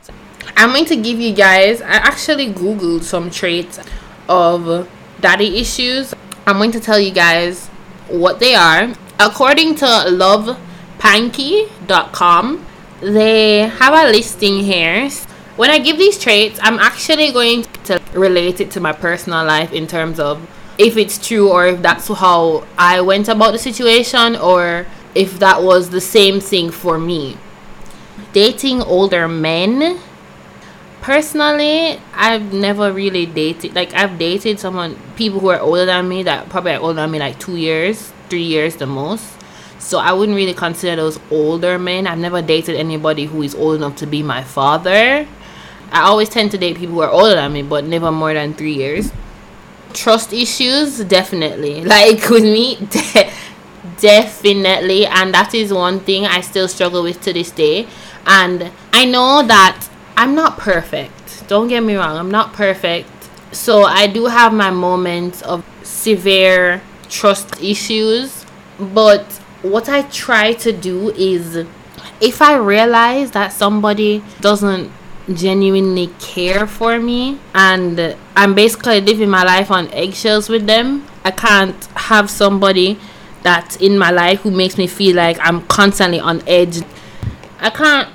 So, 0.01 0.13
I'm 0.55 0.69
going 0.69 0.85
to 0.85 0.95
give 0.95 1.19
you 1.19 1.33
guys. 1.33 1.81
I 1.81 1.95
actually 1.95 2.53
googled 2.53 3.03
some 3.03 3.29
traits 3.29 3.79
of 4.27 4.89
daddy 5.21 5.59
issues 5.59 6.13
I'm 6.47 6.57
going 6.57 6.69
to 6.71 6.79
tell 6.79 6.99
you 6.99 7.09
guys 7.09 7.65
what 8.07 8.39
they 8.39 8.53
are. 8.53 8.93
According 9.19 9.73
to 9.75 9.85
lovepanky.com, 9.85 12.65
they 13.01 13.61
have 13.61 13.93
a 13.95 14.11
listing 14.11 14.59
here. 14.59 15.09
When 15.55 15.69
I 15.69 15.79
give 15.79 15.97
these 15.97 16.19
traits, 16.19 16.59
I'm 16.61 16.79
actually 16.79 17.31
going 17.31 17.63
to 17.85 18.01
relate 18.13 18.59
it 18.59 18.71
to 18.71 18.79
my 18.79 18.91
personal 18.91 19.45
life 19.45 19.71
in 19.71 19.87
terms 19.87 20.19
of 20.19 20.47
if 20.77 20.97
it's 20.97 21.17
true 21.25 21.49
or 21.49 21.67
if 21.67 21.81
that's 21.81 22.07
how 22.09 22.67
I 22.77 22.99
went 23.01 23.29
about 23.29 23.51
the 23.51 23.59
situation 23.59 24.35
or 24.35 24.85
if 25.13 25.39
that 25.39 25.63
was 25.63 25.91
the 25.91 26.01
same 26.01 26.41
thing 26.41 26.71
for 26.71 26.99
me. 26.99 27.37
Dating 28.33 28.81
older 28.81 29.27
men 29.27 29.99
personally 31.01 32.01
i've 32.15 32.51
never 32.51 32.91
really 32.91 33.27
dated 33.27 33.75
like 33.75 33.93
i've 33.93 34.17
dated 34.17 34.59
someone 34.59 34.97
people 35.15 35.39
who 35.39 35.49
are 35.49 35.59
older 35.59 35.85
than 35.85 36.09
me 36.09 36.23
that 36.23 36.49
probably 36.49 36.71
are 36.71 36.79
older 36.79 36.95
than 36.95 37.11
me 37.11 37.19
like 37.19 37.39
two 37.39 37.57
years 37.57 38.11
three 38.29 38.43
years 38.43 38.75
the 38.77 38.85
most. 38.85 39.23
So 39.77 39.99
i 39.99 40.11
wouldn't 40.11 40.35
really 40.35 40.53
consider 40.53 40.95
those 40.95 41.19
older 41.29 41.77
men. 41.77 42.07
I've 42.07 42.17
never 42.17 42.41
dated 42.41 42.75
anybody 42.75 43.25
who 43.25 43.43
is 43.43 43.53
old 43.53 43.75
enough 43.75 43.95
to 43.97 44.07
be 44.07 44.23
my 44.23 44.43
father 44.43 45.27
I 45.95 46.01
always 46.01 46.27
tend 46.27 46.51
to 46.51 46.57
date 46.57 46.75
people 46.75 46.95
who 46.95 47.01
are 47.03 47.09
older 47.09 47.35
than 47.35 47.53
me, 47.53 47.61
but 47.61 47.85
never 47.85 48.11
more 48.11 48.33
than 48.33 48.53
three 48.53 48.73
years. 48.73 49.13
Trust 49.93 50.33
issues, 50.33 50.99
definitely. 51.05 51.83
Like 51.95 52.29
with 52.29 52.43
me, 52.43 52.75
de- 52.75 53.31
definitely. 54.01 55.05
And 55.05 55.33
that 55.33 55.55
is 55.55 55.71
one 55.71 56.01
thing 56.01 56.25
I 56.25 56.41
still 56.41 56.67
struggle 56.67 57.01
with 57.01 57.21
to 57.21 57.31
this 57.31 57.49
day. 57.49 57.87
And 58.25 58.73
I 58.91 59.05
know 59.05 59.41
that 59.47 59.87
I'm 60.17 60.35
not 60.35 60.57
perfect. 60.57 61.47
Don't 61.47 61.69
get 61.69 61.81
me 61.81 61.95
wrong, 61.95 62.17
I'm 62.17 62.29
not 62.29 62.51
perfect. 62.51 63.09
So 63.53 63.83
I 63.83 64.07
do 64.07 64.25
have 64.25 64.51
my 64.51 64.71
moments 64.71 65.41
of 65.43 65.63
severe 65.83 66.81
trust 67.07 67.63
issues. 67.63 68.45
But 68.77 69.23
what 69.61 69.87
I 69.87 70.01
try 70.01 70.51
to 70.55 70.73
do 70.73 71.11
is 71.11 71.65
if 72.19 72.41
I 72.41 72.57
realize 72.57 73.31
that 73.31 73.53
somebody 73.53 74.21
doesn't 74.41 74.91
genuinely 75.33 76.07
care 76.19 76.67
for 76.67 76.99
me 76.99 77.39
and 77.53 78.15
I'm 78.35 78.53
basically 78.53 79.01
living 79.01 79.29
my 79.29 79.43
life 79.43 79.71
on 79.71 79.91
eggshells 79.91 80.49
with 80.49 80.67
them, 80.67 81.05
I 81.23 81.31
can't 81.31 81.85
have 81.95 82.29
somebody 82.29 82.99
that's 83.45 83.75
in 83.77 83.97
my 83.97 84.11
life 84.11 84.41
who 84.41 84.51
makes 84.51 84.77
me 84.77 84.87
feel 84.87 85.15
like 85.15 85.37
I'm 85.39 85.65
constantly 85.67 86.19
on 86.19 86.41
edge. 86.47 86.81
I 87.59 87.69
can't. 87.69 88.09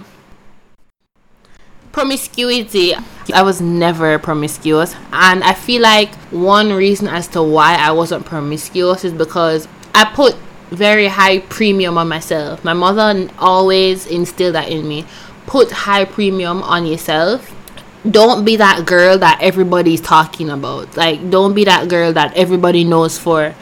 Promiscuity. 1.93 2.95
I 3.33 3.43
was 3.43 3.61
never 3.61 4.19
promiscuous, 4.19 4.95
and 5.13 5.45
I 5.45 5.55
feel 5.55 5.83
like 5.83 6.13
one 6.33 6.73
reason 6.73 7.07
as 7.07 7.29
to 7.29 7.43
why 7.43 7.77
I 7.77 7.93
wasn't 7.93 8.27
promiscuous 8.27 9.05
is 9.05 9.13
because 9.13 9.69
I 9.95 10.05
put 10.05 10.37
very 10.71 11.07
high 11.07 11.39
premium 11.39 11.99
on 11.99 12.09
myself. 12.09 12.65
My 12.65 12.73
mother 12.73 13.29
always 13.39 14.07
instilled 14.07 14.55
that 14.55 14.69
in 14.69 14.89
me. 14.89 15.05
Put 15.47 15.71
high 15.71 16.05
premium 16.05 16.63
on 16.63 16.87
yourself. 16.87 17.55
Don't 18.09 18.45
be 18.45 18.57
that 18.57 18.87
girl 18.87 19.19
that 19.19 19.39
everybody's 19.43 20.01
talking 20.01 20.49
about. 20.49 20.97
Like, 20.97 21.31
don't 21.31 21.55
be 21.55 21.65
that 21.65 21.89
girl 21.89 22.13
that 22.13 22.37
everybody 22.37 22.85
knows 22.85 23.19
for 23.19 23.55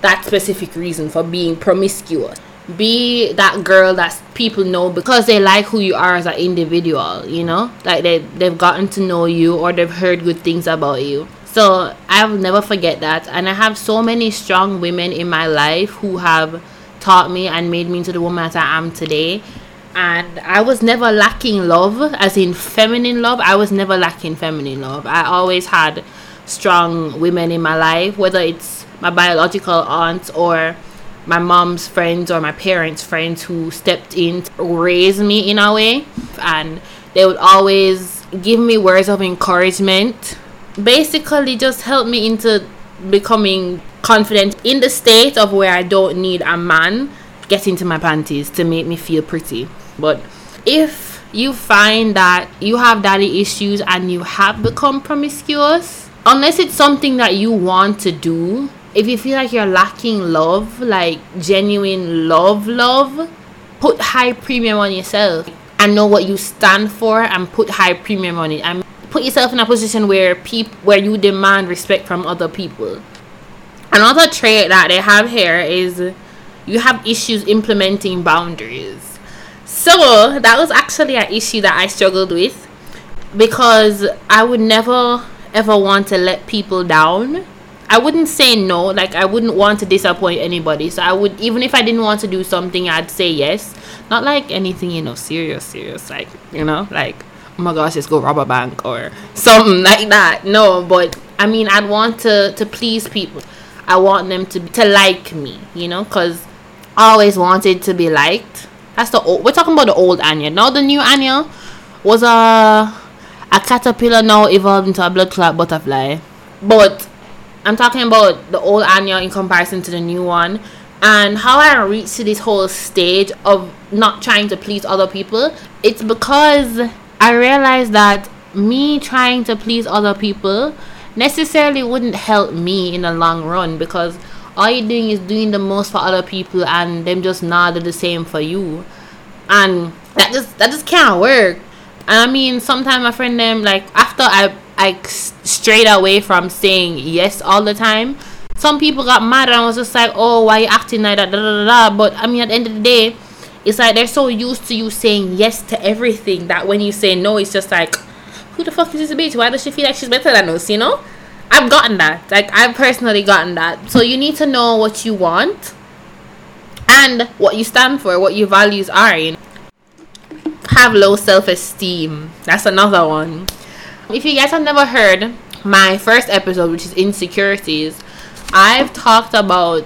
that 0.00 0.24
specific 0.24 0.74
reason, 0.76 1.10
for 1.10 1.22
being 1.22 1.56
promiscuous. 1.56 2.38
Be 2.76 3.32
that 3.34 3.64
girl 3.64 3.92
that 3.94 4.20
people 4.34 4.64
know 4.64 4.88
because 4.90 5.26
they 5.26 5.40
like 5.40 5.66
who 5.66 5.80
you 5.80 5.94
are 5.94 6.14
as 6.14 6.26
an 6.26 6.34
individual, 6.34 7.26
you 7.26 7.44
know? 7.44 7.70
Like, 7.84 8.02
they, 8.02 8.18
they've 8.18 8.56
gotten 8.56 8.88
to 8.90 9.00
know 9.00 9.26
you 9.26 9.56
or 9.56 9.72
they've 9.72 9.90
heard 9.90 10.22
good 10.22 10.38
things 10.38 10.66
about 10.66 11.02
you. 11.02 11.28
So 11.44 11.94
I 12.08 12.24
will 12.24 12.38
never 12.38 12.62
forget 12.62 13.00
that. 13.00 13.28
And 13.28 13.46
I 13.46 13.52
have 13.52 13.76
so 13.76 14.02
many 14.02 14.30
strong 14.30 14.80
women 14.80 15.12
in 15.12 15.28
my 15.28 15.46
life 15.46 15.90
who 15.90 16.16
have 16.16 16.62
taught 17.00 17.30
me 17.30 17.46
and 17.48 17.70
made 17.70 17.90
me 17.90 17.98
into 17.98 18.12
the 18.12 18.22
woman 18.22 18.48
that 18.50 18.56
I 18.56 18.78
am 18.78 18.90
today. 18.90 19.42
And 19.94 20.38
I 20.40 20.62
was 20.62 20.82
never 20.82 21.12
lacking 21.12 21.68
love, 21.68 22.14
as 22.14 22.36
in 22.36 22.54
feminine 22.54 23.20
love. 23.20 23.40
I 23.40 23.56
was 23.56 23.70
never 23.70 23.96
lacking 23.96 24.36
feminine 24.36 24.80
love. 24.80 25.06
I 25.06 25.24
always 25.24 25.66
had 25.66 26.02
strong 26.46 27.20
women 27.20 27.52
in 27.52 27.60
my 27.60 27.76
life, 27.76 28.16
whether 28.16 28.40
it's 28.40 28.86
my 29.00 29.10
biological 29.10 29.74
aunts 29.74 30.30
or 30.30 30.76
my 31.26 31.38
mom's 31.38 31.86
friends 31.86 32.30
or 32.30 32.40
my 32.40 32.52
parents' 32.52 33.02
friends 33.02 33.42
who 33.44 33.70
stepped 33.70 34.16
in 34.16 34.42
to 34.42 34.62
raise 34.62 35.20
me 35.20 35.50
in 35.50 35.58
a 35.58 35.72
way. 35.72 36.06
And 36.40 36.80
they 37.14 37.26
would 37.26 37.36
always 37.36 38.24
give 38.40 38.58
me 38.58 38.78
words 38.78 39.08
of 39.08 39.20
encouragement 39.20 40.38
basically 40.82 41.56
just 41.56 41.82
helped 41.82 42.08
me 42.08 42.26
into 42.26 42.64
becoming 43.10 43.80
confident 44.00 44.56
in 44.64 44.80
the 44.80 44.88
state 44.88 45.36
of 45.36 45.52
where 45.52 45.72
I 45.72 45.82
don't 45.82 46.20
need 46.20 46.40
a 46.42 46.56
man 46.56 47.10
get 47.48 47.68
into 47.68 47.84
my 47.84 47.98
panties 47.98 48.48
to 48.50 48.64
make 48.64 48.86
me 48.86 48.96
feel 48.96 49.22
pretty. 49.22 49.68
But 49.98 50.20
if 50.66 51.24
you 51.32 51.52
find 51.52 52.14
that 52.16 52.50
you 52.60 52.76
have 52.76 53.02
daddy 53.02 53.40
issues 53.40 53.80
and 53.80 54.10
you 54.10 54.22
have 54.22 54.62
become 54.62 55.00
promiscuous, 55.00 56.08
unless 56.26 56.58
it's 56.58 56.74
something 56.74 57.16
that 57.16 57.34
you 57.36 57.50
want 57.50 58.00
to 58.00 58.12
do, 58.12 58.68
if 58.94 59.06
you 59.06 59.16
feel 59.16 59.36
like 59.36 59.52
you're 59.52 59.66
lacking 59.66 60.20
love, 60.20 60.80
like 60.80 61.18
genuine 61.38 62.28
love, 62.28 62.66
love, 62.66 63.30
put 63.80 64.00
high 64.00 64.32
premium 64.32 64.78
on 64.78 64.92
yourself 64.92 65.48
and 65.78 65.94
know 65.94 66.06
what 66.06 66.26
you 66.26 66.36
stand 66.36 66.92
for 66.92 67.22
and 67.22 67.50
put 67.50 67.70
high 67.70 67.94
premium 67.94 68.38
on 68.38 68.52
it. 68.52 68.60
And 68.64 68.84
put 69.10 69.24
yourself 69.24 69.52
in 69.52 69.60
a 69.60 69.66
position 69.66 70.08
where 70.08 70.34
people 70.34 70.74
where 70.82 70.98
you 70.98 71.18
demand 71.18 71.68
respect 71.68 72.06
from 72.06 72.26
other 72.26 72.48
people. 72.48 73.00
Another 73.92 74.26
trait 74.28 74.68
that 74.68 74.88
they 74.88 75.00
have 75.00 75.28
here 75.28 75.58
is 75.58 76.14
you 76.66 76.78
have 76.78 77.06
issues 77.06 77.46
implementing 77.46 78.22
boundaries. 78.22 79.11
So 79.82 80.38
that 80.38 80.58
was 80.60 80.70
actually 80.70 81.16
an 81.16 81.32
issue 81.32 81.60
that 81.62 81.76
I 81.76 81.88
struggled 81.88 82.30
with 82.30 82.68
because 83.36 84.06
I 84.30 84.44
would 84.44 84.60
never 84.60 85.26
ever 85.52 85.76
want 85.76 86.06
to 86.08 86.18
let 86.18 86.46
people 86.46 86.84
down. 86.84 87.44
I 87.90 87.98
wouldn't 87.98 88.28
say 88.28 88.54
no, 88.54 88.84
like 88.86 89.16
I 89.16 89.24
wouldn't 89.24 89.56
want 89.56 89.80
to 89.80 89.86
disappoint 89.86 90.38
anybody. 90.38 90.88
So 90.88 91.02
I 91.02 91.12
would 91.12 91.40
even 91.40 91.64
if 91.64 91.74
I 91.74 91.82
didn't 91.82 92.02
want 92.02 92.20
to 92.20 92.28
do 92.28 92.44
something, 92.44 92.88
I'd 92.88 93.10
say 93.10 93.28
yes. 93.28 93.74
Not 94.08 94.22
like 94.22 94.52
anything, 94.52 94.92
you 94.92 95.02
know, 95.02 95.16
serious, 95.16 95.64
serious, 95.64 96.10
like 96.10 96.28
you 96.52 96.64
know, 96.64 96.86
like 96.92 97.16
oh 97.58 97.62
my 97.62 97.74
gosh, 97.74 97.96
let's 97.96 98.06
go 98.06 98.20
rob 98.20 98.38
a 98.38 98.46
bank 98.46 98.84
or 98.84 99.10
something 99.34 99.82
like 99.90 100.08
that. 100.10 100.42
No, 100.44 100.84
but 100.84 101.18
I 101.40 101.48
mean, 101.48 101.66
I'd 101.66 101.88
want 101.88 102.20
to 102.20 102.52
to 102.52 102.64
please 102.64 103.08
people. 103.08 103.42
I 103.88 103.96
want 103.96 104.28
them 104.28 104.46
to 104.46 104.60
to 104.60 104.84
like 104.84 105.32
me, 105.32 105.58
you 105.74 105.88
know, 105.88 106.04
because 106.04 106.46
I 106.96 107.10
always 107.10 107.36
wanted 107.36 107.82
to 107.82 107.94
be 107.94 108.08
liked. 108.08 108.68
That's 108.96 109.10
the 109.10 109.20
old. 109.22 109.44
We're 109.44 109.52
talking 109.52 109.72
about 109.72 109.86
the 109.86 109.94
old 109.94 110.20
Anya. 110.20 110.50
Now 110.50 110.70
the 110.70 110.82
new 110.82 111.00
Anya 111.00 111.48
was 112.04 112.22
a 112.22 112.92
a 113.52 113.60
caterpillar 113.60 114.22
now 114.22 114.46
evolved 114.46 114.88
into 114.88 115.04
a 115.04 115.10
blood 115.10 115.30
clot 115.30 115.56
butterfly. 115.56 116.18
But 116.62 117.08
I'm 117.64 117.76
talking 117.76 118.02
about 118.02 118.50
the 118.50 118.60
old 118.60 118.82
Anya 118.82 119.18
in 119.18 119.30
comparison 119.30 119.82
to 119.82 119.90
the 119.90 120.00
new 120.00 120.22
one. 120.22 120.60
And 121.02 121.38
how 121.38 121.58
I 121.58 121.82
reached 121.82 122.16
to 122.16 122.24
this 122.24 122.38
whole 122.40 122.68
stage 122.68 123.32
of 123.44 123.72
not 123.90 124.22
trying 124.22 124.48
to 124.48 124.56
please 124.56 124.84
other 124.84 125.06
people, 125.06 125.54
it's 125.82 126.02
because 126.02 126.88
I 127.20 127.34
realized 127.34 127.92
that 127.92 128.28
me 128.54 129.00
trying 129.00 129.44
to 129.44 129.56
please 129.56 129.86
other 129.86 130.14
people 130.14 130.74
necessarily 131.16 131.82
wouldn't 131.82 132.14
help 132.14 132.52
me 132.52 132.94
in 132.94 133.02
the 133.02 133.12
long 133.12 133.44
run 133.44 133.78
because 133.78 134.16
all 134.56 134.70
you're 134.70 134.86
doing 134.86 135.10
is 135.10 135.18
doing 135.20 135.50
the 135.50 135.58
most 135.58 135.92
for 135.92 135.98
other 135.98 136.22
people 136.22 136.64
and 136.64 137.06
them 137.06 137.22
just 137.22 137.42
not 137.42 137.74
the 137.74 137.92
same 137.92 138.24
for 138.24 138.40
you. 138.40 138.84
And 139.48 139.92
that 140.14 140.32
just 140.32 140.56
that 140.58 140.70
just 140.70 140.86
can't 140.86 141.20
work. 141.20 141.58
And 142.08 142.30
I 142.30 142.30
mean 142.30 142.60
sometimes 142.60 143.02
my 143.02 143.12
friend 143.12 143.38
them 143.38 143.62
like 143.62 143.84
after 143.94 144.22
I 144.24 144.54
I 144.76 145.00
strayed 145.02 145.86
away 145.86 146.20
from 146.20 146.50
saying 146.50 146.98
yes 146.98 147.40
all 147.40 147.62
the 147.62 147.74
time, 147.74 148.16
some 148.56 148.78
people 148.78 149.04
got 149.04 149.22
mad 149.22 149.48
and 149.48 149.56
I 149.56 149.64
was 149.64 149.76
just 149.76 149.94
like, 149.94 150.12
Oh, 150.14 150.44
why 150.44 150.58
you 150.58 150.66
acting 150.66 151.02
like 151.02 151.16
that? 151.16 151.30
Da, 151.30 151.36
da, 151.36 151.64
da, 151.64 151.88
da. 151.88 151.96
But 151.96 152.14
I 152.14 152.26
mean 152.26 152.42
at 152.42 152.48
the 152.48 152.54
end 152.54 152.66
of 152.66 152.74
the 152.74 152.80
day 152.80 153.16
it's 153.64 153.78
like 153.78 153.94
they're 153.94 154.06
so 154.06 154.28
used 154.28 154.66
to 154.68 154.74
you 154.74 154.90
saying 154.90 155.34
yes 155.34 155.62
to 155.62 155.80
everything 155.82 156.48
that 156.48 156.66
when 156.66 156.80
you 156.80 156.92
say 156.92 157.14
no, 157.14 157.36
it's 157.36 157.52
just 157.52 157.70
like, 157.70 157.94
who 158.56 158.64
the 158.64 158.72
fuck 158.72 158.92
is 158.94 159.08
this 159.08 159.16
bitch? 159.16 159.36
Why 159.36 159.50
does 159.50 159.62
she 159.62 159.70
feel 159.70 159.84
like 159.84 159.94
she's 159.94 160.08
better 160.08 160.32
than 160.32 160.48
us? 160.48 160.68
You 160.68 160.78
know? 160.78 161.00
I've 161.52 161.68
gotten 161.70 161.98
that. 161.98 162.30
Like 162.30 162.50
I've 162.52 162.74
personally 162.74 163.22
gotten 163.22 163.54
that. 163.56 163.90
So 163.90 164.00
you 164.00 164.16
need 164.16 164.36
to 164.36 164.46
know 164.46 164.76
what 164.76 165.04
you 165.04 165.12
want 165.12 165.74
and 166.88 167.28
what 167.36 167.56
you 167.56 167.62
stand 167.62 168.00
for, 168.00 168.18
what 168.18 168.34
your 168.34 168.48
values 168.48 168.88
are. 168.88 169.16
You 169.16 169.32
know? 169.32 169.38
Have 170.70 170.94
low 170.94 171.14
self 171.14 171.48
esteem. 171.48 172.30
That's 172.44 172.64
another 172.64 173.06
one. 173.06 173.46
If 174.08 174.24
you 174.24 174.34
guys 174.34 174.50
have 174.50 174.62
never 174.62 174.86
heard 174.86 175.34
my 175.62 175.98
first 175.98 176.30
episode, 176.30 176.70
which 176.70 176.86
is 176.86 176.94
insecurities, 176.94 178.00
I've 178.54 178.94
talked 178.94 179.34
about 179.34 179.84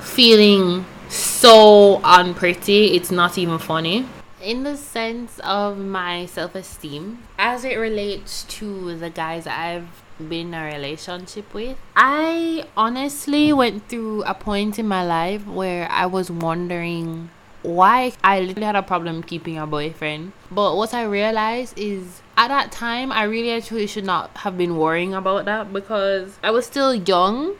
feeling 0.00 0.86
so 1.08 2.00
unpretty, 2.04 2.94
it's 2.94 3.10
not 3.10 3.36
even 3.38 3.58
funny. 3.58 4.06
In 4.40 4.62
the 4.62 4.76
sense 4.76 5.40
of 5.40 5.78
my 5.78 6.26
self 6.26 6.54
esteem, 6.54 7.24
as 7.38 7.64
it 7.64 7.74
relates 7.76 8.44
to 8.44 8.96
the 8.96 9.10
guys 9.10 9.48
I've 9.48 9.88
been 10.18 10.48
in 10.48 10.54
a 10.54 10.64
relationship 10.64 11.52
with, 11.54 11.78
I 11.96 12.66
honestly 12.76 13.52
went 13.52 13.88
through 13.88 14.22
a 14.24 14.34
point 14.34 14.78
in 14.78 14.86
my 14.88 15.04
life 15.04 15.46
where 15.46 15.90
I 15.90 16.06
was 16.06 16.30
wondering 16.30 17.30
why 17.62 18.12
I 18.22 18.40
literally 18.40 18.66
had 18.66 18.76
a 18.76 18.82
problem 18.82 19.22
keeping 19.22 19.58
a 19.58 19.66
boyfriend. 19.66 20.32
But 20.50 20.76
what 20.76 20.94
I 20.94 21.04
realized 21.04 21.78
is 21.78 22.22
at 22.36 22.48
that 22.48 22.70
time, 22.70 23.10
I 23.12 23.24
really 23.24 23.52
actually 23.52 23.86
should 23.86 24.04
not 24.04 24.30
have 24.38 24.56
been 24.56 24.76
worrying 24.76 25.14
about 25.14 25.44
that 25.46 25.72
because 25.72 26.38
I 26.42 26.50
was 26.50 26.66
still 26.66 26.94
young 26.94 27.56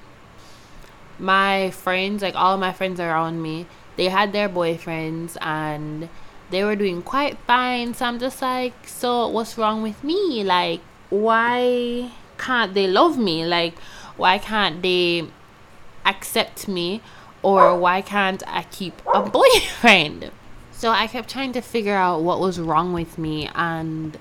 my 1.18 1.70
friends, 1.70 2.22
like 2.22 2.34
all 2.36 2.56
my 2.56 2.72
friends 2.72 3.00
around 3.00 3.42
me, 3.42 3.66
they 3.96 4.08
had 4.08 4.32
their 4.32 4.48
boyfriends 4.48 5.36
and 5.40 6.08
they 6.50 6.64
were 6.64 6.76
doing 6.76 7.02
quite 7.02 7.38
fine. 7.38 7.94
So 7.94 8.06
I'm 8.06 8.18
just 8.18 8.40
like, 8.40 8.86
so 8.86 9.28
what's 9.28 9.58
wrong 9.58 9.82
with 9.82 10.02
me? 10.04 10.44
Like, 10.44 10.80
why 11.10 12.12
can't 12.38 12.75
they 12.75 12.87
love 12.87 13.18
me? 13.18 13.45
Like, 13.45 13.78
why 14.16 14.38
can't 14.38 14.83
they 14.83 15.28
accept 16.04 16.68
me? 16.68 17.02
Or 17.42 17.78
why 17.78 18.02
can't 18.02 18.42
I 18.47 18.64
keep 18.64 19.00
a 19.12 19.23
boyfriend? 19.23 20.30
So 20.73 20.90
I 20.90 21.07
kept 21.07 21.28
trying 21.28 21.52
to 21.52 21.61
figure 21.61 21.95
out 21.95 22.23
what 22.23 22.40
was 22.40 22.61
wrong 22.61 22.92
with 22.92 23.18
me 23.18 23.49
and 23.54 24.16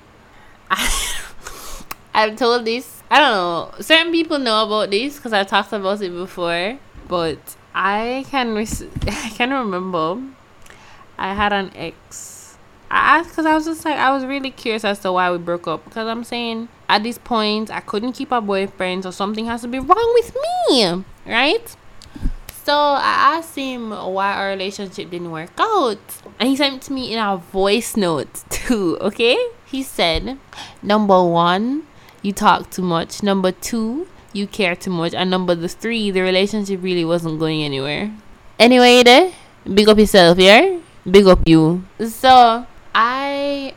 I 0.70 1.14
I've 2.14 2.36
told 2.36 2.64
this. 2.64 3.02
I 3.10 3.20
don't 3.20 3.30
know. 3.30 3.80
Certain 3.80 4.12
people 4.12 4.38
know 4.38 4.66
about 4.66 4.90
this 4.90 5.16
because 5.16 5.32
I 5.32 5.44
talked 5.44 5.72
about 5.72 6.02
it 6.02 6.10
before, 6.10 6.78
but 7.06 7.38
I 7.74 8.24
can 8.28 8.54
res- 8.54 8.82
I 9.06 9.30
can 9.30 9.52
remember. 9.52 10.20
I 11.16 11.34
had 11.34 11.52
an 11.52 11.70
ex. 11.76 12.58
I 12.90 13.18
asked 13.18 13.30
because 13.30 13.46
I 13.46 13.54
was 13.54 13.66
just 13.66 13.84
like 13.84 13.96
I 13.96 14.10
was 14.10 14.24
really 14.24 14.50
curious 14.50 14.84
as 14.84 14.98
to 15.00 15.12
why 15.12 15.30
we 15.30 15.38
broke 15.38 15.68
up 15.68 15.84
because 15.84 16.08
I'm 16.08 16.24
saying 16.24 16.68
at 16.88 17.02
this 17.02 17.18
point 17.18 17.70
I 17.70 17.80
couldn't 17.80 18.12
keep 18.12 18.32
a 18.32 18.40
boyfriend, 18.40 19.02
so 19.02 19.10
something 19.10 19.46
has 19.46 19.62
to 19.62 19.68
be 19.68 19.78
wrong 19.78 20.10
with 20.14 20.36
me, 20.68 21.04
right? 21.26 21.76
So 22.64 22.74
I 22.74 23.36
asked 23.36 23.56
him 23.56 23.90
why 23.90 24.34
our 24.34 24.48
relationship 24.48 25.10
didn't 25.10 25.30
work 25.30 25.52
out. 25.58 25.98
And 26.38 26.50
he 26.50 26.56
sent 26.56 26.90
me 26.90 27.12
in 27.12 27.18
a 27.18 27.38
voice 27.38 27.96
note 27.96 28.44
too, 28.50 28.98
okay? 29.00 29.38
He 29.64 29.82
said, 29.82 30.38
Number 30.82 31.24
one, 31.24 31.84
you 32.20 32.32
talk 32.32 32.70
too 32.70 32.82
much. 32.82 33.22
Number 33.22 33.52
two, 33.52 34.06
you 34.32 34.46
care 34.46 34.76
too 34.76 34.90
much. 34.90 35.14
And 35.14 35.30
number 35.30 35.54
the 35.54 35.68
three, 35.68 36.10
the 36.10 36.20
relationship 36.20 36.82
really 36.82 37.04
wasn't 37.04 37.38
going 37.38 37.62
anywhere. 37.62 38.12
Anyway, 38.58 39.02
there, 39.02 39.32
big 39.72 39.88
up 39.88 39.98
yourself, 39.98 40.38
yeah? 40.38 40.78
Big 41.10 41.26
up 41.26 41.40
you. 41.46 41.84
So 42.06 42.66
I 42.94 43.74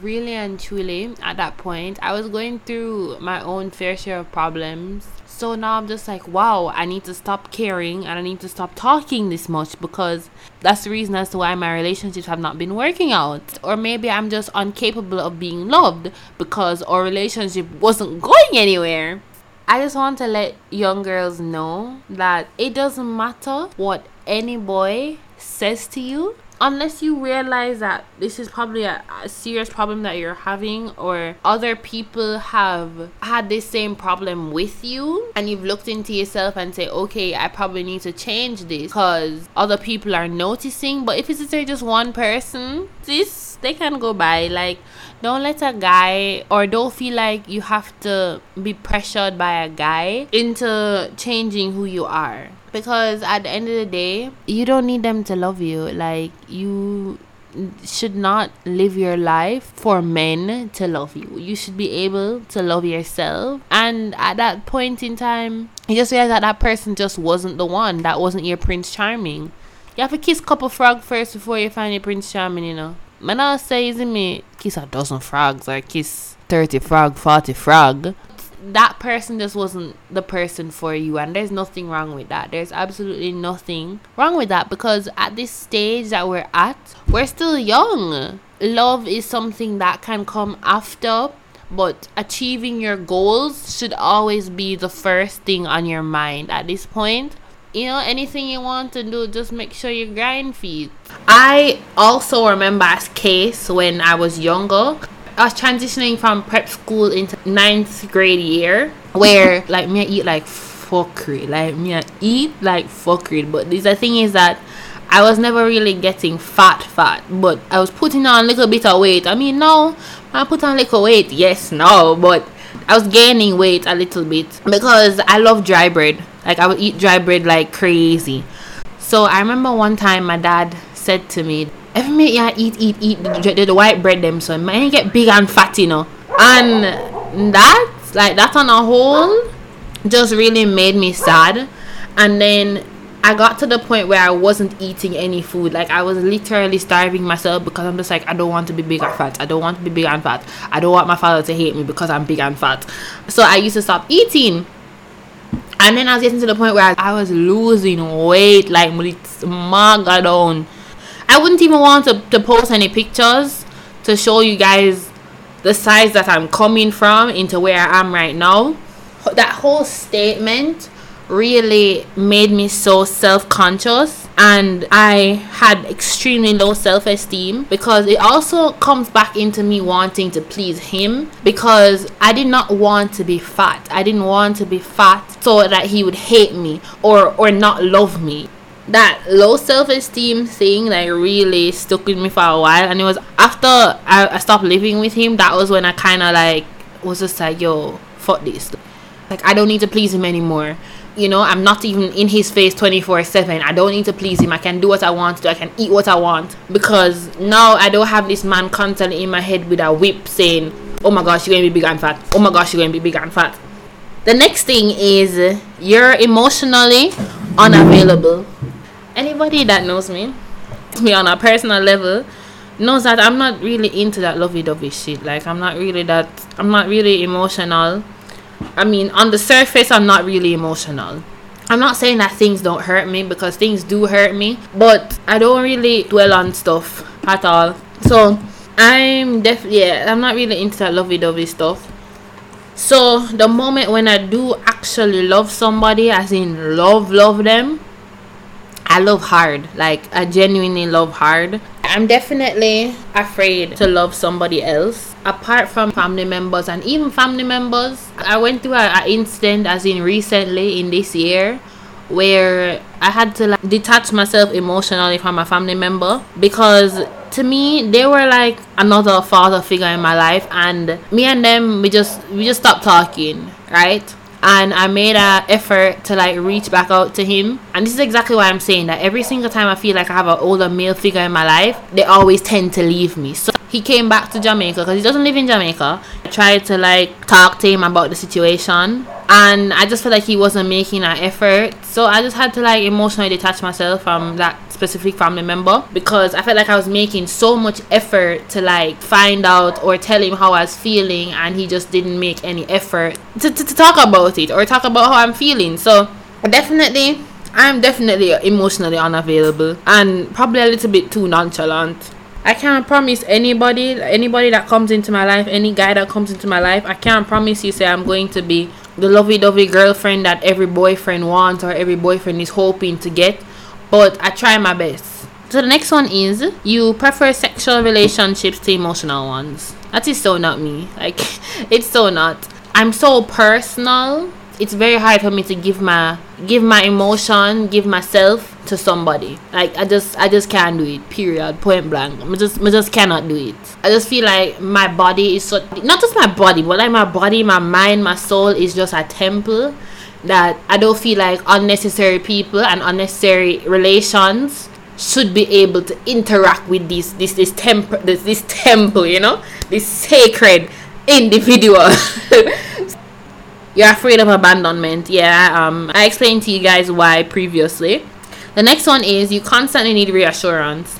really 0.00 0.32
and 0.32 0.58
truly 0.58 1.14
at 1.22 1.36
that 1.36 1.56
point 1.56 1.98
I 2.02 2.12
was 2.12 2.28
going 2.28 2.60
through 2.60 3.18
my 3.20 3.42
own 3.42 3.70
fair 3.70 3.96
share 3.96 4.18
of 4.18 4.32
problems 4.32 5.06
so 5.42 5.56
now 5.56 5.78
I'm 5.78 5.88
just 5.88 6.06
like, 6.06 6.28
wow, 6.28 6.70
I 6.72 6.84
need 6.84 7.02
to 7.02 7.14
stop 7.14 7.50
caring 7.50 8.06
and 8.06 8.16
I 8.16 8.22
need 8.22 8.38
to 8.40 8.48
stop 8.48 8.76
talking 8.76 9.28
this 9.28 9.48
much 9.48 9.80
because 9.80 10.30
that's 10.60 10.84
the 10.84 10.90
reason 10.90 11.16
as 11.16 11.30
to 11.30 11.38
why 11.38 11.54
my 11.56 11.74
relationships 11.74 12.26
have 12.26 12.38
not 12.38 12.58
been 12.58 12.76
working 12.76 13.10
out. 13.10 13.58
Or 13.64 13.76
maybe 13.76 14.08
I'm 14.08 14.30
just 14.30 14.50
incapable 14.54 15.18
of 15.18 15.40
being 15.40 15.66
loved 15.66 16.12
because 16.38 16.82
our 16.82 17.02
relationship 17.02 17.68
wasn't 17.80 18.20
going 18.20 18.52
anywhere. 18.54 19.20
I 19.66 19.80
just 19.80 19.96
want 19.96 20.18
to 20.18 20.28
let 20.28 20.54
young 20.70 21.02
girls 21.02 21.40
know 21.40 22.02
that 22.08 22.46
it 22.56 22.72
doesn't 22.72 23.16
matter 23.16 23.68
what 23.76 24.06
any 24.28 24.56
boy 24.56 25.16
says 25.38 25.88
to 25.88 26.00
you 26.00 26.36
unless 26.62 27.02
you 27.02 27.22
realize 27.22 27.80
that 27.80 28.04
this 28.20 28.38
is 28.38 28.48
probably 28.48 28.84
a, 28.84 29.02
a, 29.22 29.28
serious 29.28 29.68
problem 29.68 30.02
that 30.04 30.16
you're 30.16 30.34
having 30.34 30.88
or 30.90 31.36
other 31.44 31.74
people 31.74 32.38
have 32.38 33.10
had 33.20 33.48
this 33.48 33.68
same 33.68 33.96
problem 33.96 34.52
with 34.52 34.84
you 34.84 35.30
and 35.34 35.50
you've 35.50 35.64
looked 35.64 35.88
into 35.88 36.12
yourself 36.12 36.56
and 36.56 36.74
say 36.74 36.88
okay 36.88 37.34
i 37.34 37.48
probably 37.48 37.82
need 37.82 38.00
to 38.00 38.12
change 38.12 38.60
this 38.66 38.82
because 38.82 39.48
other 39.56 39.76
people 39.76 40.14
are 40.14 40.28
noticing. 40.28 41.04
But 41.04 41.18
if 41.18 41.30
it's 41.30 41.50
just 41.50 41.82
one 41.82 42.12
person 42.12 42.88
this 43.04 43.58
they 43.60 43.74
can 43.74 43.98
go 43.98 44.12
by. 44.12 44.48
Like 44.48 44.78
don't 45.22 45.42
let 45.42 45.62
a 45.62 45.72
guy 45.72 46.44
or 46.50 46.66
don't 46.66 46.92
feel 46.92 47.14
like 47.14 47.48
you 47.48 47.60
have 47.62 47.98
to 48.00 48.40
be 48.60 48.74
pressured 48.74 49.38
by 49.38 49.64
a 49.64 49.68
guy 49.68 50.26
into 50.32 51.10
changing 51.16 51.72
who 51.72 51.84
you 51.84 52.04
are 52.04 52.48
because 52.72 53.22
at 53.22 53.42
the 53.44 53.50
end 53.50 53.68
of 53.68 53.74
the 53.74 53.86
day 53.86 54.30
you 54.46 54.64
don't 54.64 54.86
need 54.86 55.02
them 55.02 55.22
to 55.24 55.36
love 55.36 55.60
you 55.60 55.90
like 55.92 56.32
you 56.48 57.18
should 57.84 58.14
not 58.14 58.50
live 58.64 58.96
your 58.96 59.16
life 59.16 59.72
for 59.76 60.00
men 60.00 60.70
to 60.70 60.88
love 60.88 61.16
you. 61.16 61.38
You 61.38 61.54
should 61.56 61.76
be 61.76 61.90
able 61.90 62.40
to 62.40 62.62
love 62.62 62.84
yourself. 62.84 63.60
And 63.70 64.14
at 64.16 64.36
that 64.38 64.66
point 64.66 65.02
in 65.02 65.16
time, 65.16 65.70
you 65.88 65.96
just 65.96 66.12
realize 66.12 66.30
that 66.30 66.40
that 66.40 66.60
person 66.60 66.94
just 66.94 67.18
wasn't 67.18 67.58
the 67.58 67.66
one. 67.66 67.98
That 68.02 68.20
wasn't 68.20 68.44
your 68.44 68.56
Prince 68.56 68.94
Charming. 68.94 69.52
You 69.96 70.02
have 70.02 70.10
to 70.10 70.18
kiss 70.18 70.40
a 70.40 70.42
couple 70.42 70.68
frog 70.68 71.02
first 71.02 71.34
before 71.34 71.58
you 71.58 71.68
find 71.68 71.92
your 71.92 72.00
Prince 72.00 72.32
Charming, 72.32 72.64
you 72.64 72.74
know. 72.74 72.96
Man, 73.20 73.38
I 73.38 73.56
say, 73.56 73.88
isn't 73.88 74.12
me 74.12 74.42
kiss 74.58 74.76
a 74.76 74.86
dozen 74.86 75.20
frogs 75.20 75.68
or 75.68 75.80
kiss 75.80 76.36
30 76.48 76.78
frog, 76.78 77.16
40 77.16 77.52
frog 77.52 78.14
that 78.64 78.98
person 79.00 79.38
just 79.38 79.56
wasn't 79.56 79.96
the 80.10 80.22
person 80.22 80.70
for 80.70 80.94
you 80.94 81.18
and 81.18 81.34
there's 81.34 81.50
nothing 81.50 81.88
wrong 81.88 82.14
with 82.14 82.28
that. 82.28 82.50
There's 82.50 82.72
absolutely 82.72 83.32
nothing 83.32 84.00
wrong 84.16 84.36
with 84.36 84.48
that 84.50 84.70
because 84.70 85.08
at 85.16 85.36
this 85.36 85.50
stage 85.50 86.10
that 86.10 86.28
we're 86.28 86.48
at 86.54 86.94
we're 87.08 87.26
still 87.26 87.58
young. 87.58 88.40
Love 88.60 89.08
is 89.08 89.26
something 89.26 89.78
that 89.78 90.02
can 90.02 90.24
come 90.24 90.56
after 90.62 91.30
but 91.70 92.08
achieving 92.16 92.80
your 92.80 92.96
goals 92.96 93.76
should 93.78 93.94
always 93.94 94.50
be 94.50 94.76
the 94.76 94.90
first 94.90 95.42
thing 95.42 95.66
on 95.66 95.86
your 95.86 96.02
mind 96.02 96.50
at 96.50 96.66
this 96.66 96.86
point. 96.86 97.34
You 97.72 97.86
know 97.86 97.98
anything 97.98 98.48
you 98.48 98.60
want 98.60 98.92
to 98.92 99.02
do 99.02 99.26
just 99.26 99.50
make 99.50 99.72
sure 99.72 99.90
you 99.90 100.14
grind 100.14 100.54
feet. 100.54 100.90
I 101.26 101.80
also 101.96 102.48
remember 102.48 102.84
as 102.84 103.08
case 103.08 103.68
when 103.70 104.00
i 104.00 104.14
was 104.14 104.38
younger 104.38 104.98
I 105.36 105.44
was 105.44 105.54
transitioning 105.54 106.18
from 106.18 106.44
prep 106.44 106.68
school 106.68 107.10
into 107.10 107.36
ninth 107.48 108.10
grade 108.12 108.40
year 108.40 108.92
where 109.12 109.64
like 109.68 109.88
me 109.88 110.02
I 110.02 110.04
eat 110.04 110.24
like 110.24 110.44
fuckery. 110.44 111.48
Like 111.48 111.74
me 111.76 111.94
I 111.94 112.02
eat 112.20 112.52
like 112.60 112.86
fuckery. 112.86 113.50
But 113.50 113.70
the 113.70 113.96
thing 113.96 114.16
is 114.16 114.32
that 114.32 114.58
I 115.08 115.22
was 115.22 115.38
never 115.38 115.64
really 115.64 115.94
getting 115.94 116.38
fat 116.38 116.82
fat, 116.82 117.22
but 117.30 117.58
I 117.70 117.80
was 117.80 117.90
putting 117.90 118.26
on 118.26 118.44
a 118.44 118.46
little 118.46 118.66
bit 118.66 118.84
of 118.84 119.00
weight. 119.00 119.26
I 119.26 119.34
mean 119.34 119.58
no, 119.58 119.96
I 120.32 120.44
put 120.44 120.62
on 120.64 120.76
little 120.76 121.02
weight, 121.02 121.32
yes, 121.32 121.72
no, 121.72 122.16
but 122.16 122.46
I 122.88 122.98
was 122.98 123.08
gaining 123.08 123.56
weight 123.56 123.86
a 123.86 123.94
little 123.94 124.24
bit 124.24 124.60
because 124.64 125.20
I 125.26 125.38
love 125.38 125.64
dry 125.64 125.88
bread. 125.88 126.22
Like 126.44 126.58
I 126.58 126.66
would 126.66 126.78
eat 126.78 126.98
dry 126.98 127.18
bread 127.18 127.46
like 127.46 127.72
crazy. 127.72 128.44
So 128.98 129.24
I 129.24 129.38
remember 129.40 129.72
one 129.72 129.96
time 129.96 130.24
my 130.24 130.36
dad 130.36 130.76
said 130.94 131.28
to 131.30 131.42
me, 131.42 131.68
every 131.94 132.14
minute 132.14 132.32
yeah 132.32 132.50
eat 132.56 132.76
eat 132.78 132.96
eat 133.00 133.22
the, 133.22 133.64
the, 133.66 133.74
white 133.74 134.02
bread 134.02 134.22
them 134.22 134.40
so 134.40 134.56
man 134.58 134.90
get 134.90 135.12
big 135.12 135.28
and 135.28 135.50
fat 135.50 135.76
you 135.78 135.86
know 135.86 136.06
and 136.38 137.52
that 137.54 138.12
like 138.14 138.36
that 138.36 138.54
on 138.56 138.68
a 138.68 138.84
whole 138.84 139.50
just 140.08 140.34
really 140.34 140.64
made 140.64 140.96
me 140.96 141.12
sad 141.12 141.68
and 142.16 142.40
then 142.40 142.84
I 143.24 143.34
got 143.34 143.58
to 143.60 143.66
the 143.66 143.78
point 143.78 144.08
where 144.08 144.20
I 144.20 144.30
wasn't 144.30 144.80
eating 144.82 145.16
any 145.16 145.42
food. 145.42 145.72
Like 145.72 145.90
I 145.90 146.02
was 146.02 146.18
literally 146.18 146.78
starving 146.78 147.22
myself 147.22 147.64
because 147.64 147.86
I'm 147.86 147.96
just 147.96 148.10
like 148.10 148.26
I 148.26 148.32
don't 148.34 148.50
want 148.50 148.66
to 148.66 148.72
be 148.72 148.82
big 148.82 149.02
and 149.02 149.14
fat. 149.14 149.40
I 149.40 149.46
don't 149.46 149.60
want 149.60 149.78
to 149.78 149.84
be 149.84 149.90
big 149.90 150.06
and 150.06 150.22
fat. 150.22 150.44
I 150.72 150.80
don't 150.80 150.90
want 150.92 151.06
my 151.06 151.14
father 151.14 151.42
to 151.46 151.54
hate 151.54 151.76
me 151.76 151.84
because 151.84 152.10
I'm 152.10 152.24
big 152.24 152.40
and 152.40 152.58
fat. 152.58 152.84
So 153.28 153.44
I 153.44 153.56
used 153.56 153.74
to 153.74 153.82
stop 153.82 154.06
eating. 154.08 154.66
And 155.78 155.96
then 155.96 156.08
I 156.08 156.14
was 156.14 156.22
getting 156.22 156.40
to 156.40 156.46
the 156.46 156.54
point 156.54 156.74
where 156.74 156.94
I, 156.96 157.12
was 157.12 157.30
losing 157.30 158.24
weight 158.24 158.70
like 158.70 158.92
maga 158.92 160.22
down. 160.22 160.66
I 161.28 161.38
wouldn't 161.40 161.62
even 161.62 161.80
want 161.80 162.04
to, 162.06 162.20
to 162.30 162.40
post 162.40 162.70
any 162.70 162.88
pictures 162.88 163.64
to 164.04 164.16
show 164.16 164.40
you 164.40 164.56
guys 164.56 165.10
the 165.62 165.74
size 165.74 166.12
that 166.12 166.28
I'm 166.28 166.48
coming 166.48 166.90
from 166.90 167.30
into 167.30 167.60
where 167.60 167.78
I 167.78 168.00
am 168.00 168.12
right 168.12 168.34
now. 168.34 168.76
That 169.34 169.58
whole 169.60 169.84
statement 169.84 170.90
really 171.28 172.04
made 172.16 172.50
me 172.50 172.68
so 172.68 173.04
self 173.04 173.48
conscious 173.48 174.28
and 174.36 174.86
I 174.90 175.40
had 175.52 175.84
extremely 175.86 176.52
low 176.52 176.74
self 176.74 177.06
esteem 177.06 177.64
because 177.64 178.06
it 178.06 178.18
also 178.18 178.72
comes 178.72 179.08
back 179.08 179.36
into 179.36 179.62
me 179.62 179.80
wanting 179.80 180.30
to 180.32 180.40
please 180.40 180.78
him 180.78 181.30
because 181.44 182.10
I 182.20 182.32
did 182.32 182.48
not 182.48 182.70
want 182.70 183.12
to 183.14 183.24
be 183.24 183.38
fat. 183.38 183.86
I 183.90 184.02
didn't 184.02 184.24
want 184.24 184.56
to 184.56 184.66
be 184.66 184.78
fat 184.78 185.38
so 185.42 185.66
that 185.66 185.86
he 185.86 186.02
would 186.04 186.16
hate 186.16 186.54
me 186.54 186.80
or 187.02 187.34
or 187.36 187.50
not 187.50 187.82
love 187.82 188.22
me 188.22 188.48
that 188.88 189.22
low 189.28 189.56
self-esteem 189.56 190.46
thing 190.46 190.86
like 190.86 191.08
really 191.08 191.70
stuck 191.70 192.04
with 192.06 192.18
me 192.18 192.28
for 192.28 192.42
a 192.42 192.60
while. 192.60 192.90
And 192.90 193.00
it 193.00 193.04
was 193.04 193.18
after 193.38 193.66
I, 193.66 194.28
I 194.30 194.38
stopped 194.38 194.64
living 194.64 194.98
with 194.98 195.14
him 195.14 195.36
that 195.36 195.54
was 195.54 195.70
when 195.70 195.84
I 195.84 195.92
kind 195.92 196.22
of 196.22 196.34
like 196.34 196.64
was 197.02 197.20
just 197.20 197.38
like 197.38 197.60
yo 197.60 197.98
fuck 198.18 198.42
this. 198.44 198.72
Like 199.30 199.44
I 199.44 199.54
don't 199.54 199.68
need 199.68 199.80
to 199.80 199.88
please 199.88 200.14
him 200.14 200.24
anymore. 200.24 200.76
You 201.16 201.28
know 201.28 201.42
I'm 201.42 201.62
not 201.62 201.84
even 201.84 202.12
in 202.14 202.28
his 202.28 202.50
face 202.50 202.74
24 202.74 203.24
7 203.24 203.62
I 203.62 203.72
don't 203.72 203.92
need 203.92 204.06
to 204.06 204.12
please 204.12 204.40
him. 204.40 204.52
I 204.52 204.58
can 204.58 204.80
do 204.80 204.88
what 204.88 205.02
I 205.02 205.10
want 205.10 205.38
to 205.38 205.50
I 205.50 205.54
can 205.54 205.70
eat 205.76 205.90
what 205.90 206.08
I 206.08 206.16
want. 206.16 206.56
Because 206.70 207.36
now 207.38 207.74
I 207.74 207.88
don't 207.88 208.08
have 208.08 208.26
this 208.26 208.42
man 208.42 208.68
constantly 208.68 209.22
in 209.22 209.30
my 209.30 209.40
head 209.40 209.68
with 209.68 209.80
a 209.80 209.92
whip 209.92 210.26
saying 210.26 210.72
oh 211.04 211.10
my 211.10 211.22
gosh 211.22 211.46
you're 211.46 211.54
gonna 211.54 211.68
be 211.68 211.72
big 211.72 211.84
and 211.84 212.00
fat. 212.00 212.20
Oh 212.34 212.40
my 212.40 212.50
gosh 212.50 212.74
you're 212.74 212.82
gonna 212.82 212.92
be 212.92 213.00
big 213.00 213.14
and 213.14 213.32
fat. 213.32 213.56
The 214.24 214.34
next 214.34 214.64
thing 214.64 214.90
is 214.90 215.60
you're 215.80 216.14
emotionally 216.14 217.12
unavailable 217.58 218.46
anybody 219.16 219.64
that 219.64 219.84
knows 219.84 220.10
me, 220.10 220.34
me 221.02 221.12
on 221.12 221.26
a 221.26 221.36
personal 221.36 221.82
level, 221.82 222.24
knows 222.78 223.04
that 223.04 223.20
I'm 223.20 223.38
not 223.38 223.60
really 223.60 224.00
into 224.00 224.20
that 224.20 224.38
lovey-dovey 224.38 224.90
shit. 224.90 225.22
Like 225.22 225.46
I'm 225.46 225.58
not 225.58 225.76
really 225.76 226.02
that. 226.04 226.28
I'm 226.58 226.70
not 226.70 226.88
really 226.88 227.22
emotional. 227.22 228.02
I 228.76 228.84
mean, 228.84 229.10
on 229.10 229.30
the 229.30 229.38
surface, 229.38 229.90
I'm 229.90 230.06
not 230.06 230.24
really 230.24 230.54
emotional. 230.54 231.22
I'm 231.68 231.80
not 231.80 231.96
saying 231.96 232.18
that 232.18 232.32
things 232.32 232.60
don't 232.60 232.82
hurt 232.82 233.08
me 233.08 233.22
because 233.22 233.56
things 233.56 233.82
do 233.84 234.06
hurt 234.06 234.34
me, 234.34 234.58
but 234.74 235.18
I 235.26 235.38
don't 235.38 235.62
really 235.62 236.02
dwell 236.04 236.32
on 236.32 236.52
stuff 236.54 237.08
at 237.26 237.44
all. 237.44 237.76
So 238.02 238.38
I'm 238.76 239.42
definitely 239.42 239.80
yeah, 239.80 240.10
I'm 240.10 240.20
not 240.20 240.34
really 240.34 240.60
into 240.60 240.78
that 240.78 240.92
lovey-dovey 240.92 241.46
stuff. 241.46 241.90
So 242.74 243.20
the 243.26 243.48
moment 243.48 243.90
when 243.90 244.08
I 244.08 244.18
do 244.26 244.54
actually 244.66 245.22
love 245.22 245.50
somebody, 245.50 246.10
as 246.10 246.32
in 246.32 246.76
love, 246.76 247.10
love 247.10 247.44
them, 247.44 247.80
I 248.86 248.98
love 249.00 249.22
hard. 249.22 249.68
Like 249.76 250.12
I 250.14 250.24
genuinely 250.24 250.86
love 250.86 251.12
hard. 251.12 251.60
I'm 251.84 252.06
definitely 252.06 252.94
afraid 253.14 253.76
to 253.76 253.86
love 253.86 254.14
somebody 254.14 254.62
else 254.62 255.14
apart 255.24 255.68
from 255.68 255.92
family 255.92 256.24
members 256.24 256.68
and 256.68 256.82
even 256.84 257.10
family 257.10 257.44
members. 257.44 258.08
I 258.16 258.38
went 258.38 258.62
through 258.62 258.74
an 258.74 259.06
incident, 259.08 259.66
as 259.66 259.84
in 259.84 260.02
recently 260.02 260.80
in 260.80 260.90
this 260.90 261.14
year, 261.14 261.60
where 262.08 262.80
I 263.00 263.10
had 263.10 263.34
to 263.36 263.46
like 263.48 263.68
detach 263.68 264.12
myself 264.12 264.52
emotionally 264.52 265.18
from 265.18 265.38
a 265.38 265.44
family 265.44 265.74
member 265.74 266.24
because 266.38 267.00
to 267.32 267.42
me 267.42 267.90
they 267.90 268.06
were 268.06 268.26
like 268.26 268.58
another 268.76 269.22
father 269.22 269.62
figure 269.62 269.86
in 269.86 270.00
my 270.00 270.14
life 270.14 270.46
and 270.50 270.98
me 271.10 271.24
and 271.24 271.44
them 271.44 271.80
we 271.80 271.88
just 271.88 272.22
we 272.28 272.44
just 272.44 272.60
stopped 272.60 272.84
talking 272.84 273.50
right 273.70 274.14
and 274.42 274.74
I 274.74 274.88
made 274.88 275.16
an 275.16 275.44
effort 275.48 276.04
to 276.04 276.16
like 276.16 276.38
reach 276.38 276.70
back 276.70 276.90
out 276.90 277.14
to 277.14 277.24
him. 277.24 277.60
And 277.74 277.86
this 277.86 277.94
is 277.94 278.00
exactly 278.00 278.36
why 278.36 278.48
I'm 278.48 278.60
saying 278.60 278.86
that 278.86 279.00
every 279.00 279.22
single 279.22 279.50
time 279.50 279.68
I 279.68 279.76
feel 279.76 279.94
like 279.94 280.10
I 280.10 280.14
have 280.14 280.26
an 280.26 280.38
older 280.38 280.68
male 280.68 280.94
figure 280.94 281.20
in 281.20 281.32
my 281.32 281.46
life, 281.46 281.78
they 281.92 282.04
always 282.04 282.42
tend 282.42 282.72
to 282.74 282.82
leave 282.82 283.16
me. 283.16 283.34
So 283.34 283.52
he 283.72 283.80
came 283.80 284.06
back 284.06 284.30
to 284.30 284.38
Jamaica 284.38 284.82
because 284.82 284.96
he 284.96 285.02
doesn't 285.02 285.24
live 285.24 285.34
in 285.34 285.46
Jamaica. 285.46 286.02
I 286.24 286.28
tried 286.28 286.66
to 286.66 286.76
like 286.76 287.26
talk 287.26 287.58
to 287.60 287.68
him 287.68 287.82
about 287.82 288.10
the 288.10 288.16
situation, 288.16 289.06
and 289.30 289.72
I 289.72 289.86
just 289.86 290.02
felt 290.02 290.12
like 290.12 290.24
he 290.24 290.36
wasn't 290.36 290.68
making 290.68 291.02
an 291.04 291.16
effort. 291.16 291.82
So 291.82 292.04
I 292.04 292.20
just 292.20 292.36
had 292.36 292.52
to 292.54 292.60
like 292.60 292.82
emotionally 292.82 293.30
detach 293.30 293.62
myself 293.62 294.02
from 294.02 294.36
that 294.36 294.58
specific 294.70 295.14
family 295.14 295.40
member 295.42 295.82
because 295.94 296.34
I 296.34 296.42
felt 296.42 296.58
like 296.58 296.68
I 296.68 296.76
was 296.76 296.86
making 296.86 297.26
so 297.28 297.56
much 297.56 297.80
effort 297.90 298.46
to 298.50 298.60
like 298.60 299.00
find 299.00 299.46
out 299.46 299.82
or 299.82 299.96
tell 299.96 300.22
him 300.22 300.36
how 300.36 300.52
I 300.52 300.60
was 300.60 300.76
feeling, 300.76 301.32
and 301.32 301.56
he 301.56 301.66
just 301.66 301.90
didn't 301.90 302.20
make 302.20 302.44
any 302.44 302.68
effort 302.68 303.18
to, 303.40 303.50
to, 303.50 303.64
to 303.64 303.74
talk 303.74 303.96
about 304.06 304.36
it 304.36 304.50
or 304.50 304.66
talk 304.66 304.84
about 304.84 305.06
how 305.10 305.18
I'm 305.18 305.32
feeling. 305.32 305.78
So 305.78 306.10
definitely, 306.42 307.24
I'm 307.54 307.80
definitely 307.80 308.32
emotionally 308.32 308.98
unavailable 308.98 309.78
and 309.86 310.32
probably 310.34 310.60
a 310.60 310.66
little 310.66 310.90
bit 310.90 311.10
too 311.10 311.26
nonchalant. 311.26 312.14
I 312.44 312.54
can't 312.54 312.86
promise 312.86 313.22
anybody, 313.26 314.00
anybody 314.02 314.50
that 314.50 314.66
comes 314.66 314.90
into 314.90 315.12
my 315.12 315.24
life, 315.24 315.46
any 315.46 315.72
guy 315.72 315.94
that 315.94 316.08
comes 316.08 316.30
into 316.30 316.46
my 316.46 316.58
life, 316.58 316.84
I 316.84 316.94
can't 316.94 317.26
promise 317.26 317.62
you 317.64 317.72
say 317.72 317.86
I'm 317.86 318.04
going 318.04 318.28
to 318.30 318.42
be 318.42 318.70
the 318.98 319.08
lovey-dovey 319.08 319.66
girlfriend 319.66 320.26
that 320.26 320.42
every 320.42 320.66
boyfriend 320.66 321.28
wants 321.28 321.62
or 321.62 321.70
every 321.70 321.96
boyfriend 321.96 322.40
is 322.40 322.50
hoping 322.50 322.98
to 322.98 323.10
get 323.10 323.40
but 323.92 324.16
I 324.22 324.30
try 324.30 324.56
my 324.56 324.72
best. 324.72 325.04
So 325.50 325.60
the 325.60 325.68
next 325.68 325.92
one 325.92 326.10
is 326.10 326.42
you 326.64 326.94
prefer 326.94 327.30
sexual 327.34 327.82
relationships 327.82 328.58
to 328.60 328.72
emotional 328.72 329.26
ones. 329.26 329.74
That 329.92 330.08
is 330.08 330.18
so 330.18 330.38
not 330.38 330.58
me. 330.58 330.88
Like 330.96 331.20
it's 331.70 331.88
so 331.88 332.08
not. 332.08 332.48
I'm 332.74 332.90
so 332.94 333.22
personal. 333.22 334.32
It's 334.62 334.74
very 334.74 334.94
hard 334.94 335.20
for 335.22 335.32
me 335.32 335.42
to 335.50 335.56
give 335.56 335.82
my 335.82 336.18
give 336.46 336.62
my 336.62 336.82
emotion, 336.84 337.66
give 337.66 337.84
myself 337.84 338.56
to 338.66 338.76
somebody. 338.76 339.36
Like 339.52 339.76
I 339.76 339.84
just 339.84 340.16
I 340.16 340.28
just 340.28 340.48
can't 340.48 340.78
do 340.78 340.84
it. 340.84 341.02
Period. 341.10 341.60
Point 341.60 341.90
blank. 341.90 342.22
I 342.22 342.36
just 342.36 342.60
I 342.60 342.70
just 342.70 342.92
cannot 342.92 343.26
do 343.26 343.34
it. 343.34 343.56
I 343.82 343.88
just 343.88 344.06
feel 344.06 344.24
like 344.24 344.60
my 344.60 344.86
body 344.86 345.34
is 345.34 345.42
so 345.42 345.58
not 345.82 346.00
just 346.00 346.14
my 346.14 346.32
body, 346.32 346.62
but 346.62 346.78
like 346.78 346.92
my 346.92 347.04
body, 347.04 347.42
my 347.42 347.58
mind, 347.58 348.04
my 348.04 348.14
soul 348.14 348.54
is 348.54 348.72
just 348.72 348.94
a 348.94 349.02
temple 349.02 349.74
that 350.22 350.56
I 350.68 350.78
don't 350.78 350.96
feel 350.96 351.18
like 351.18 351.40
unnecessary 351.46 352.20
people 352.20 352.60
and 352.60 352.82
unnecessary 352.82 353.58
relations 353.66 354.68
should 354.96 355.34
be 355.34 355.42
able 355.50 355.82
to 355.82 355.98
interact 356.06 356.68
with 356.68 356.88
this 356.88 357.10
this 357.14 357.32
this 357.32 357.50
temple 357.50 357.98
this, 358.04 358.22
this 358.22 358.44
temple 358.46 359.06
you 359.06 359.18
know 359.18 359.42
this 359.70 359.84
sacred 359.84 360.70
individual 361.08 361.90
you're 363.74 363.90
afraid 363.90 364.20
of 364.20 364.28
abandonment 364.28 365.08
yeah? 365.10 365.66
Um 365.66 365.90
i 365.94 366.06
explained 366.06 366.42
to 366.44 366.50
you 366.50 366.60
guys 366.60 366.90
why 366.90 367.22
previously. 367.22 368.04
The 368.54 368.62
next 368.62 368.86
one 368.86 369.02
is 369.02 369.32
you 369.32 369.40
constantly 369.40 369.94
need 369.94 370.10
reassurance. 370.10 370.98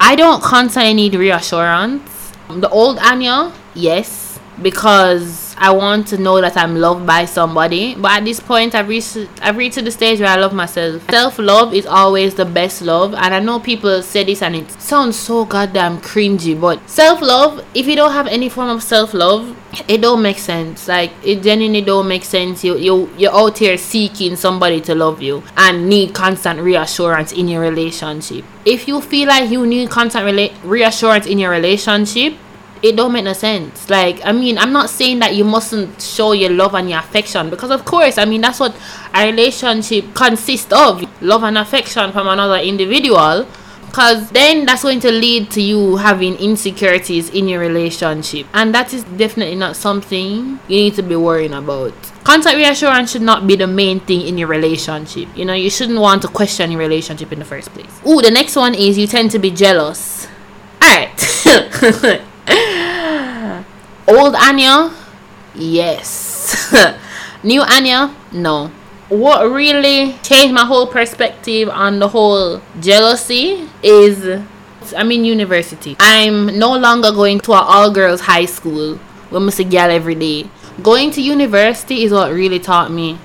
I 0.00 0.16
don't 0.16 0.42
constantly 0.42 0.94
need 0.94 1.14
reassurance. 1.14 2.32
The 2.48 2.68
old 2.68 2.98
anya 2.98 3.52
yes 3.74 4.29
because 4.62 5.50
I 5.62 5.72
want 5.72 6.08
to 6.08 6.18
know 6.18 6.40
that 6.40 6.56
I'm 6.56 6.76
loved 6.76 7.06
by 7.06 7.26
somebody. 7.26 7.94
But 7.94 8.12
at 8.12 8.24
this 8.24 8.40
point, 8.40 8.74
I've 8.74 8.88
reached 8.88 9.18
I've 9.42 9.58
reached 9.58 9.74
to 9.74 9.82
the 9.82 9.90
stage 9.90 10.18
where 10.18 10.30
I 10.30 10.36
love 10.36 10.54
myself. 10.54 11.08
Self 11.10 11.38
love 11.38 11.74
is 11.74 11.84
always 11.86 12.34
the 12.34 12.46
best 12.46 12.80
love, 12.80 13.12
and 13.12 13.34
I 13.34 13.40
know 13.40 13.60
people 13.60 14.02
say 14.02 14.24
this 14.24 14.40
and 14.40 14.56
it 14.56 14.70
sounds 14.80 15.16
so 15.16 15.44
goddamn 15.44 16.00
cringy. 16.00 16.58
But 16.58 16.88
self 16.88 17.20
love, 17.20 17.64
if 17.74 17.86
you 17.86 17.94
don't 17.94 18.12
have 18.12 18.26
any 18.26 18.48
form 18.48 18.70
of 18.70 18.82
self 18.82 19.12
love, 19.12 19.54
it 19.86 19.98
don't 20.00 20.22
make 20.22 20.38
sense. 20.38 20.88
Like 20.88 21.12
it 21.22 21.42
genuinely 21.42 21.82
don't 21.82 22.08
make 22.08 22.24
sense. 22.24 22.64
You 22.64 22.76
you 22.76 23.10
you're 23.18 23.34
out 23.34 23.58
here 23.58 23.76
seeking 23.76 24.36
somebody 24.36 24.80
to 24.82 24.94
love 24.94 25.20
you 25.20 25.42
and 25.58 25.88
need 25.88 26.14
constant 26.14 26.60
reassurance 26.60 27.32
in 27.32 27.48
your 27.48 27.60
relationship. 27.60 28.44
If 28.64 28.88
you 28.88 29.00
feel 29.00 29.28
like 29.28 29.50
you 29.50 29.66
need 29.66 29.90
constant 29.90 30.24
reassurance 30.64 31.26
in 31.26 31.38
your 31.38 31.50
relationship, 31.50 32.34
it 32.82 32.96
don't 32.96 33.12
make 33.12 33.24
no 33.24 33.32
sense. 33.32 33.90
Like, 33.90 34.24
I 34.24 34.32
mean, 34.32 34.58
I'm 34.58 34.72
not 34.72 34.90
saying 34.90 35.18
that 35.20 35.34
you 35.34 35.44
mustn't 35.44 36.00
show 36.00 36.32
your 36.32 36.50
love 36.50 36.74
and 36.74 36.88
your 36.88 36.98
affection 36.98 37.50
because, 37.50 37.70
of 37.70 37.84
course, 37.84 38.18
I 38.18 38.24
mean, 38.24 38.40
that's 38.40 38.60
what 38.60 38.74
a 39.14 39.26
relationship 39.26 40.14
consists 40.14 40.72
of 40.72 41.04
love 41.22 41.42
and 41.44 41.58
affection 41.58 42.12
from 42.12 42.28
another 42.28 42.56
individual. 42.56 43.46
Because 43.86 44.30
then 44.30 44.66
that's 44.66 44.84
going 44.84 45.00
to 45.00 45.10
lead 45.10 45.50
to 45.50 45.60
you 45.60 45.96
having 45.96 46.36
insecurities 46.36 47.28
in 47.30 47.48
your 47.48 47.58
relationship. 47.58 48.46
And 48.54 48.72
that 48.72 48.94
is 48.94 49.02
definitely 49.02 49.56
not 49.56 49.74
something 49.74 50.60
you 50.68 50.76
need 50.76 50.94
to 50.94 51.02
be 51.02 51.16
worrying 51.16 51.52
about. 51.52 51.92
Constant 52.22 52.54
reassurance 52.54 53.10
should 53.10 53.22
not 53.22 53.48
be 53.48 53.56
the 53.56 53.66
main 53.66 53.98
thing 53.98 54.20
in 54.20 54.38
your 54.38 54.46
relationship. 54.46 55.28
You 55.36 55.44
know, 55.44 55.54
you 55.54 55.70
shouldn't 55.70 55.98
want 55.98 56.22
to 56.22 56.28
question 56.28 56.70
your 56.70 56.78
relationship 56.78 57.32
in 57.32 57.40
the 57.40 57.44
first 57.44 57.70
place. 57.70 57.90
Ooh, 58.06 58.22
the 58.22 58.30
next 58.30 58.54
one 58.54 58.76
is 58.76 58.96
you 58.96 59.08
tend 59.08 59.32
to 59.32 59.40
be 59.40 59.50
jealous. 59.50 60.28
Alright. 60.80 62.22
Old 64.08 64.34
Anya, 64.34 64.92
yes. 65.54 66.74
New 67.42 67.62
Anya, 67.62 68.14
no. 68.32 68.70
What 69.08 69.42
really 69.50 70.14
changed 70.22 70.54
my 70.54 70.64
whole 70.64 70.86
perspective 70.86 71.68
on 71.68 71.98
the 71.98 72.08
whole 72.08 72.62
jealousy 72.80 73.68
is 73.82 74.40
I'm 74.96 75.10
in 75.12 75.24
university. 75.24 75.96
I'm 75.98 76.58
no 76.58 76.76
longer 76.76 77.10
going 77.12 77.40
to 77.40 77.52
an 77.52 77.62
all 77.62 77.92
girls 77.92 78.22
high 78.22 78.46
school 78.46 78.98
with 79.30 79.42
Mr. 79.42 79.68
Gal 79.68 79.90
every 79.90 80.14
day. 80.14 80.48
Going 80.82 81.10
to 81.12 81.22
university 81.22 82.04
is 82.04 82.12
what 82.12 82.32
really 82.32 82.58
taught 82.58 82.90
me 82.90 83.18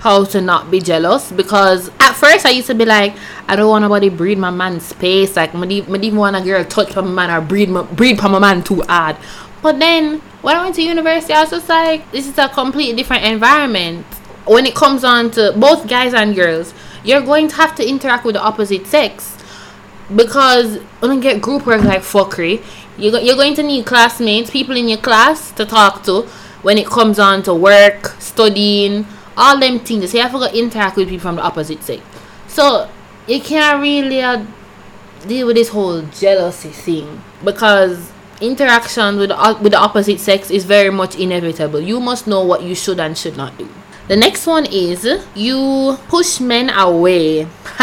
how 0.00 0.24
to 0.24 0.40
not 0.40 0.70
be 0.70 0.80
jealous 0.80 1.32
because 1.32 1.90
at 2.00 2.12
first 2.12 2.44
I 2.46 2.50
used 2.50 2.66
to 2.68 2.74
be 2.74 2.84
like, 2.84 3.16
I 3.48 3.56
don't 3.56 3.68
want 3.68 3.82
nobody 3.82 4.08
breathe 4.08 4.38
my 4.38 4.50
man's 4.50 4.84
space. 4.84 5.36
Like, 5.36 5.54
I 5.54 5.58
don't 5.58 5.70
even 5.72 6.16
want 6.16 6.36
a 6.36 6.42
girl 6.42 6.64
touch 6.64 6.94
my 6.94 7.02
man 7.02 7.30
or 7.30 7.40
breathe 7.40 7.70
my, 7.70 7.82
breathe 7.82 8.20
my 8.22 8.38
man 8.38 8.62
too 8.62 8.82
hard. 8.82 9.16
But 9.66 9.80
then 9.80 10.20
when 10.42 10.56
I 10.56 10.62
went 10.62 10.76
to 10.76 10.82
university, 10.82 11.32
I 11.32 11.40
was 11.40 11.50
just 11.50 11.68
like, 11.68 12.12
this 12.12 12.28
is 12.28 12.38
a 12.38 12.48
completely 12.48 12.94
different 12.94 13.24
environment. 13.24 14.06
When 14.44 14.64
it 14.64 14.76
comes 14.76 15.02
on 15.02 15.32
to 15.32 15.54
both 15.56 15.88
guys 15.88 16.14
and 16.14 16.36
girls, 16.36 16.72
you're 17.02 17.20
going 17.20 17.48
to 17.48 17.56
have 17.56 17.74
to 17.74 17.84
interact 17.84 18.24
with 18.24 18.36
the 18.36 18.40
opposite 18.40 18.86
sex 18.86 19.36
because 20.14 20.78
when 21.00 21.16
you 21.16 21.20
get 21.20 21.42
group 21.42 21.66
work 21.66 21.82
like 21.82 22.02
fuckery, 22.02 22.62
you're, 22.96 23.34
going 23.34 23.56
to 23.56 23.64
need 23.64 23.86
classmates, 23.86 24.50
people 24.50 24.76
in 24.76 24.88
your 24.88 24.98
class 24.98 25.50
to 25.50 25.66
talk 25.66 26.04
to 26.04 26.22
when 26.62 26.78
it 26.78 26.86
comes 26.86 27.18
on 27.18 27.42
to 27.42 27.52
work, 27.52 28.14
studying, 28.20 29.04
all 29.36 29.58
them 29.58 29.80
things. 29.80 30.12
So 30.12 30.18
you 30.18 30.22
have 30.22 30.30
to 30.30 30.56
interact 30.56 30.96
with 30.96 31.08
people 31.08 31.22
from 31.22 31.36
the 31.36 31.42
opposite 31.42 31.82
sex. 31.82 32.04
So 32.46 32.88
you 33.26 33.40
can't 33.40 33.82
really 33.82 34.22
uh, 34.22 34.46
deal 35.26 35.48
with 35.48 35.56
this 35.56 35.70
whole 35.70 36.02
jealousy 36.02 36.68
thing 36.68 37.20
because 37.42 38.12
interaction 38.40 39.16
with 39.16 39.30
the, 39.30 39.58
with 39.62 39.72
the 39.72 39.78
opposite 39.78 40.20
sex 40.20 40.50
is 40.50 40.64
very 40.64 40.90
much 40.90 41.16
inevitable. 41.16 41.80
You 41.80 42.00
must 42.00 42.26
know 42.26 42.44
what 42.44 42.62
you 42.62 42.74
should 42.74 43.00
and 43.00 43.16
should 43.16 43.36
not 43.36 43.56
do. 43.58 43.68
The 44.08 44.16
next 44.16 44.46
one 44.46 44.66
is 44.66 45.06
you 45.34 45.98
push 46.08 46.38
men 46.40 46.70
away. 46.70 47.48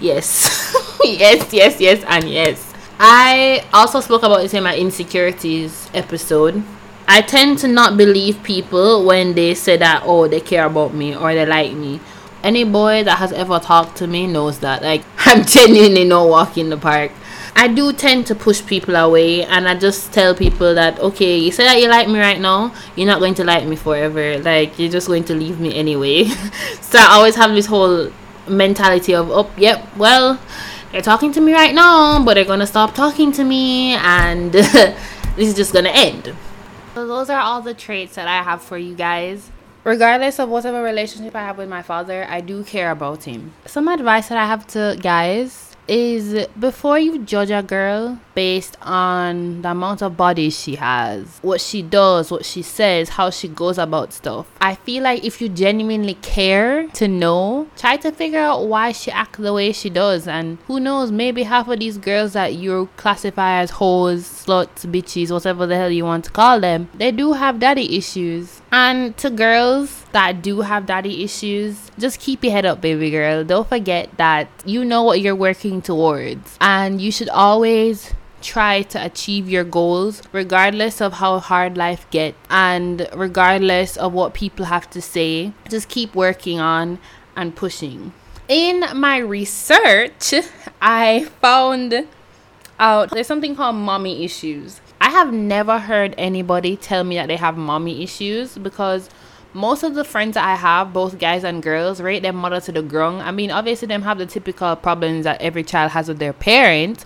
yes. 0.00 0.72
yes, 1.04 1.52
yes, 1.52 1.80
yes, 1.80 2.04
and 2.06 2.24
yes. 2.28 2.72
I 2.98 3.64
also 3.72 4.00
spoke 4.00 4.22
about 4.22 4.42
this 4.42 4.54
in 4.54 4.62
my 4.62 4.76
insecurities 4.76 5.90
episode. 5.92 6.62
I 7.08 7.20
tend 7.20 7.58
to 7.58 7.68
not 7.68 7.96
believe 7.96 8.42
people 8.42 9.04
when 9.04 9.34
they 9.34 9.54
say 9.54 9.76
that, 9.76 10.04
oh, 10.06 10.28
they 10.28 10.40
care 10.40 10.66
about 10.66 10.94
me 10.94 11.14
or 11.14 11.34
they 11.34 11.44
like 11.44 11.72
me. 11.72 12.00
Any 12.42 12.64
boy 12.64 13.04
that 13.04 13.18
has 13.18 13.32
ever 13.32 13.58
talked 13.58 13.96
to 13.98 14.06
me 14.06 14.26
knows 14.26 14.60
that. 14.60 14.82
Like, 14.82 15.02
I'm 15.26 15.44
genuinely 15.44 16.04
no 16.04 16.26
walking 16.26 16.70
the 16.70 16.76
park. 16.76 17.12
I 17.54 17.68
do 17.68 17.92
tend 17.92 18.26
to 18.26 18.34
push 18.34 18.64
people 18.64 18.96
away 18.96 19.44
and 19.44 19.68
I 19.68 19.78
just 19.78 20.12
tell 20.12 20.34
people 20.34 20.74
that 20.74 20.98
okay, 21.00 21.38
you 21.38 21.52
say 21.52 21.64
that 21.64 21.80
you 21.80 21.88
like 21.88 22.08
me 22.08 22.18
right 22.18 22.40
now, 22.40 22.74
you're 22.96 23.06
not 23.06 23.20
going 23.20 23.34
to 23.34 23.44
like 23.44 23.66
me 23.66 23.76
forever. 23.76 24.38
Like 24.38 24.78
you're 24.78 24.90
just 24.90 25.06
going 25.06 25.24
to 25.24 25.34
leave 25.34 25.60
me 25.60 25.74
anyway. 25.74 26.24
so 26.80 26.98
I 26.98 27.14
always 27.14 27.36
have 27.36 27.52
this 27.52 27.66
whole 27.66 28.10
mentality 28.48 29.14
of 29.14 29.30
oh 29.30 29.50
yep, 29.56 29.96
well, 29.96 30.40
they're 30.90 31.02
talking 31.02 31.32
to 31.32 31.40
me 31.40 31.52
right 31.52 31.74
now, 31.74 32.24
but 32.24 32.34
they're 32.34 32.44
gonna 32.44 32.66
stop 32.66 32.94
talking 32.94 33.32
to 33.32 33.44
me 33.44 33.94
and 33.94 34.52
this 34.52 34.96
is 35.36 35.54
just 35.54 35.72
gonna 35.72 35.90
end. 35.90 36.34
So 36.94 37.06
those 37.06 37.30
are 37.30 37.40
all 37.40 37.62
the 37.62 37.74
traits 37.74 38.16
that 38.16 38.28
I 38.28 38.42
have 38.42 38.62
for 38.62 38.78
you 38.78 38.94
guys. 38.94 39.50
regardless 39.84 40.38
of 40.38 40.48
whatever 40.48 40.82
relationship 40.82 41.34
I 41.34 41.40
have 41.40 41.58
with 41.58 41.68
my 41.68 41.82
father, 41.82 42.24
I 42.28 42.40
do 42.40 42.62
care 42.62 42.90
about 42.90 43.24
him. 43.24 43.52
Some 43.66 43.88
advice 43.88 44.28
that 44.28 44.38
I 44.38 44.46
have 44.46 44.66
to 44.68 44.96
guys 45.00 45.71
is 45.88 46.46
before 46.58 46.98
you 46.98 47.18
judge 47.18 47.50
a 47.50 47.62
girl 47.62 48.18
based 48.34 48.76
on 48.82 49.62
the 49.62 49.70
amount 49.70 50.02
of 50.02 50.16
body 50.16 50.48
she 50.48 50.76
has, 50.76 51.38
what 51.42 51.60
she 51.60 51.82
does, 51.82 52.30
what 52.30 52.44
she 52.44 52.62
says, 52.62 53.10
how 53.10 53.28
she 53.30 53.48
goes 53.48 53.78
about 53.78 54.12
stuff. 54.12 54.50
I 54.60 54.74
feel 54.76 55.02
like 55.02 55.24
if 55.24 55.40
you 55.40 55.48
genuinely 55.48 56.14
care 56.14 56.88
to 56.88 57.08
know, 57.08 57.68
try 57.76 57.96
to 57.98 58.12
figure 58.12 58.38
out 58.38 58.66
why 58.66 58.92
she 58.92 59.10
acts 59.10 59.38
the 59.38 59.52
way 59.52 59.72
she 59.72 59.90
does. 59.90 60.26
And 60.26 60.58
who 60.66 60.80
knows, 60.80 61.10
maybe 61.10 61.42
half 61.42 61.68
of 61.68 61.80
these 61.80 61.98
girls 61.98 62.32
that 62.32 62.54
you 62.54 62.88
classify 62.96 63.60
as 63.60 63.70
hoes, 63.72 64.24
sluts, 64.24 64.86
bitches, 64.86 65.30
whatever 65.30 65.66
the 65.66 65.76
hell 65.76 65.90
you 65.90 66.04
want 66.04 66.24
to 66.26 66.30
call 66.30 66.60
them, 66.60 66.88
they 66.94 67.10
do 67.12 67.32
have 67.32 67.58
daddy 67.58 67.96
issues. 67.96 68.61
And 68.72 69.14
to 69.18 69.28
girls 69.28 70.06
that 70.12 70.40
do 70.40 70.62
have 70.62 70.86
daddy 70.86 71.22
issues, 71.22 71.90
just 71.98 72.18
keep 72.18 72.42
your 72.42 72.52
head 72.52 72.64
up, 72.64 72.80
baby 72.80 73.10
girl. 73.10 73.44
Don't 73.44 73.68
forget 73.68 74.08
that 74.16 74.48
you 74.64 74.82
know 74.82 75.02
what 75.02 75.20
you're 75.20 75.36
working 75.36 75.82
towards. 75.82 76.56
And 76.58 76.98
you 76.98 77.12
should 77.12 77.28
always 77.28 78.14
try 78.40 78.82
to 78.82 79.04
achieve 79.04 79.48
your 79.48 79.62
goals 79.62 80.22
regardless 80.32 81.00
of 81.00 81.14
how 81.14 81.38
hard 81.38 81.76
life 81.76 82.10
gets 82.10 82.36
and 82.50 83.08
regardless 83.14 83.96
of 83.96 84.12
what 84.12 84.34
people 84.34 84.64
have 84.64 84.88
to 84.90 85.02
say. 85.02 85.52
Just 85.68 85.88
keep 85.88 86.14
working 86.14 86.58
on 86.58 86.98
and 87.36 87.54
pushing. 87.54 88.12
In 88.48 88.84
my 88.94 89.18
research, 89.18 90.34
I 90.80 91.26
found 91.40 92.06
out 92.78 93.10
there's 93.10 93.26
something 93.26 93.54
called 93.54 93.76
mommy 93.76 94.24
issues. 94.24 94.80
I 95.12 95.16
have 95.16 95.32
never 95.34 95.78
heard 95.78 96.14
anybody 96.16 96.74
tell 96.74 97.04
me 97.04 97.16
that 97.16 97.28
they 97.28 97.36
have 97.36 97.58
mommy 97.58 98.02
issues 98.02 98.56
because 98.56 99.10
most 99.52 99.82
of 99.82 99.94
the 99.94 100.04
friends 100.04 100.36
that 100.36 100.44
I 100.48 100.54
have, 100.54 100.94
both 100.94 101.18
guys 101.18 101.44
and 101.44 101.62
girls, 101.62 102.00
rate 102.00 102.22
their 102.22 102.32
mother 102.32 102.62
to 102.62 102.72
the 102.72 102.80
ground. 102.80 103.20
I 103.20 103.30
mean, 103.30 103.50
obviously, 103.50 103.88
them 103.88 104.00
have 104.02 104.16
the 104.16 104.24
typical 104.24 104.74
problems 104.74 105.24
that 105.24 105.42
every 105.42 105.64
child 105.64 105.90
has 105.90 106.08
with 106.08 106.18
their 106.18 106.32
parents, 106.32 107.04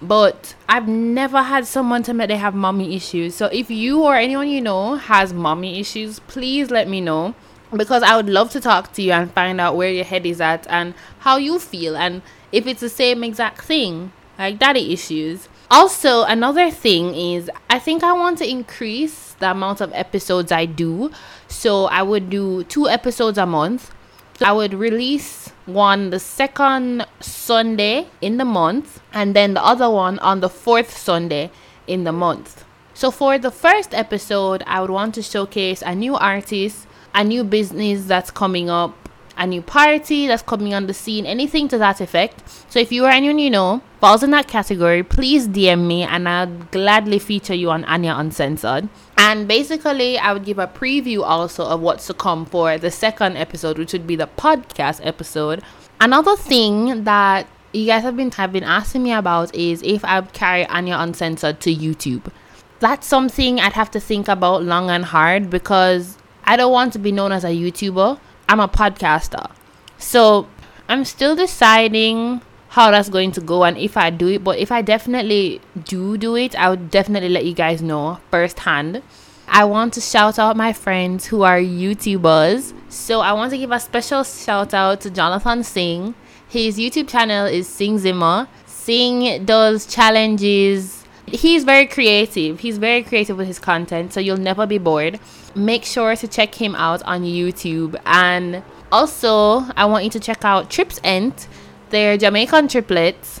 but 0.00 0.54
I've 0.70 0.88
never 0.88 1.42
had 1.42 1.66
someone 1.66 2.02
tell 2.02 2.14
me 2.14 2.24
they 2.24 2.38
have 2.38 2.54
mommy 2.54 2.96
issues. 2.96 3.34
So 3.34 3.50
if 3.52 3.70
you 3.70 4.02
or 4.02 4.16
anyone 4.16 4.48
you 4.48 4.62
know 4.62 4.94
has 4.94 5.34
mommy 5.34 5.78
issues, 5.78 6.20
please 6.20 6.70
let 6.70 6.88
me 6.88 7.02
know 7.02 7.34
because 7.76 8.02
I 8.02 8.16
would 8.16 8.30
love 8.30 8.52
to 8.52 8.60
talk 8.60 8.94
to 8.94 9.02
you 9.02 9.12
and 9.12 9.30
find 9.30 9.60
out 9.60 9.76
where 9.76 9.90
your 9.90 10.04
head 10.06 10.24
is 10.24 10.40
at 10.40 10.66
and 10.70 10.94
how 11.18 11.36
you 11.36 11.58
feel 11.58 11.94
and 11.94 12.22
if 12.52 12.66
it's 12.66 12.80
the 12.80 12.88
same 12.88 13.22
exact 13.22 13.62
thing 13.64 14.12
like 14.38 14.60
daddy 14.60 14.92
issues 14.92 15.48
also, 15.74 16.22
another 16.22 16.70
thing 16.70 17.16
is 17.16 17.50
I 17.68 17.80
think 17.80 18.04
I 18.04 18.12
want 18.12 18.38
to 18.38 18.48
increase 18.48 19.34
the 19.40 19.50
amount 19.50 19.80
of 19.80 19.92
episodes 19.92 20.52
I 20.52 20.66
do. 20.66 21.10
So 21.48 21.86
I 21.86 22.00
would 22.00 22.30
do 22.30 22.62
two 22.64 22.88
episodes 22.88 23.38
a 23.38 23.44
month. 23.44 23.90
So 24.38 24.46
I 24.46 24.52
would 24.52 24.72
release 24.72 25.48
one 25.66 26.10
the 26.10 26.20
second 26.20 27.06
Sunday 27.18 28.06
in 28.20 28.36
the 28.36 28.44
month 28.44 29.00
and 29.12 29.34
then 29.34 29.54
the 29.54 29.64
other 29.64 29.90
one 29.90 30.20
on 30.20 30.38
the 30.38 30.48
fourth 30.48 30.96
Sunday 30.96 31.50
in 31.88 32.04
the 32.04 32.12
month. 32.12 32.64
So 32.94 33.10
for 33.10 33.36
the 33.36 33.50
first 33.50 33.94
episode, 33.94 34.62
I 34.68 34.80
would 34.80 34.90
want 34.90 35.16
to 35.16 35.22
showcase 35.22 35.82
a 35.82 35.92
new 35.92 36.14
artist, 36.14 36.86
a 37.16 37.24
new 37.24 37.42
business 37.42 38.04
that's 38.04 38.30
coming 38.30 38.70
up, 38.70 39.03
a 39.36 39.46
new 39.46 39.62
party 39.62 40.26
that's 40.26 40.42
coming 40.42 40.74
on 40.74 40.86
the 40.86 40.94
scene, 40.94 41.26
anything 41.26 41.68
to 41.68 41.78
that 41.78 42.00
effect. 42.00 42.42
So 42.68 42.78
if 42.78 42.92
you 42.92 43.04
or 43.04 43.10
anyone 43.10 43.38
you 43.38 43.50
know 43.50 43.82
falls 44.00 44.22
in 44.22 44.30
that 44.30 44.48
category, 44.48 45.02
please 45.02 45.48
DM 45.48 45.86
me 45.86 46.02
and 46.02 46.28
I'll 46.28 46.46
gladly 46.46 47.18
feature 47.18 47.54
you 47.54 47.70
on 47.70 47.84
Anya 47.84 48.14
Uncensored. 48.16 48.88
And 49.16 49.48
basically, 49.48 50.18
I 50.18 50.32
would 50.32 50.44
give 50.44 50.58
a 50.58 50.66
preview 50.66 51.22
also 51.22 51.64
of 51.64 51.80
what's 51.80 52.06
to 52.08 52.14
come 52.14 52.44
for 52.46 52.78
the 52.78 52.90
second 52.90 53.36
episode, 53.36 53.78
which 53.78 53.92
would 53.92 54.06
be 54.06 54.16
the 54.16 54.26
podcast 54.26 55.00
episode. 55.04 55.62
Another 56.00 56.36
thing 56.36 57.04
that 57.04 57.46
you 57.72 57.86
guys 57.86 58.02
have 58.02 58.16
been 58.16 58.30
have 58.32 58.52
been 58.52 58.64
asking 58.64 59.02
me 59.02 59.12
about 59.12 59.54
is 59.54 59.82
if 59.82 60.04
I 60.04 60.20
would 60.20 60.32
carry 60.32 60.66
Anya 60.66 60.96
Uncensored 60.98 61.60
to 61.60 61.74
YouTube. 61.74 62.30
That's 62.80 63.06
something 63.06 63.60
I'd 63.60 63.72
have 63.72 63.90
to 63.92 64.00
think 64.00 64.28
about 64.28 64.62
long 64.62 64.90
and 64.90 65.04
hard 65.06 65.48
because 65.48 66.18
I 66.44 66.56
don't 66.56 66.72
want 66.72 66.92
to 66.92 66.98
be 66.98 67.12
known 67.12 67.32
as 67.32 67.44
a 67.44 67.48
YouTuber. 67.48 68.18
I'm 68.48 68.60
a 68.60 68.68
podcaster. 68.68 69.50
So 69.98 70.48
I'm 70.88 71.04
still 71.04 71.34
deciding 71.34 72.42
how 72.68 72.90
that's 72.90 73.08
going 73.08 73.30
to 73.32 73.40
go 73.40 73.64
and 73.64 73.78
if 73.78 73.96
I 73.96 74.10
do 74.10 74.28
it. 74.28 74.42
But 74.44 74.58
if 74.58 74.72
I 74.72 74.82
definitely 74.82 75.60
do 75.84 76.16
do 76.18 76.36
it, 76.36 76.56
I 76.56 76.70
would 76.70 76.90
definitely 76.90 77.28
let 77.28 77.44
you 77.44 77.54
guys 77.54 77.80
know 77.80 78.18
firsthand. 78.30 79.02
I 79.46 79.64
want 79.64 79.94
to 79.94 80.00
shout 80.00 80.38
out 80.38 80.56
my 80.56 80.72
friends 80.72 81.26
who 81.26 81.42
are 81.42 81.58
YouTubers. 81.58 82.74
So 82.88 83.20
I 83.20 83.32
want 83.32 83.52
to 83.52 83.58
give 83.58 83.70
a 83.70 83.78
special 83.78 84.24
shout 84.24 84.74
out 84.74 85.00
to 85.02 85.10
Jonathan 85.10 85.62
Singh. 85.62 86.14
His 86.48 86.78
YouTube 86.78 87.08
channel 87.08 87.46
is 87.46 87.68
Sing 87.68 87.98
Zimmer. 87.98 88.48
Singh 88.66 89.44
does 89.44 89.86
challenges. 89.86 91.03
He's 91.26 91.64
very 91.64 91.86
creative. 91.86 92.60
He's 92.60 92.78
very 92.78 93.02
creative 93.02 93.36
with 93.36 93.46
his 93.46 93.58
content, 93.58 94.12
so 94.12 94.20
you'll 94.20 94.36
never 94.36 94.66
be 94.66 94.78
bored 94.78 95.18
make 95.54 95.84
sure 95.84 96.16
to 96.16 96.28
check 96.28 96.54
him 96.54 96.74
out 96.74 97.02
on 97.04 97.22
YouTube. 97.22 97.96
And 98.06 98.62
also, 98.90 99.64
I 99.76 99.84
want 99.86 100.04
you 100.04 100.10
to 100.10 100.20
check 100.20 100.44
out 100.44 100.70
Trips 100.70 101.00
Ent. 101.04 101.48
They're 101.90 102.16
Jamaican 102.16 102.68
triplets, 102.68 103.40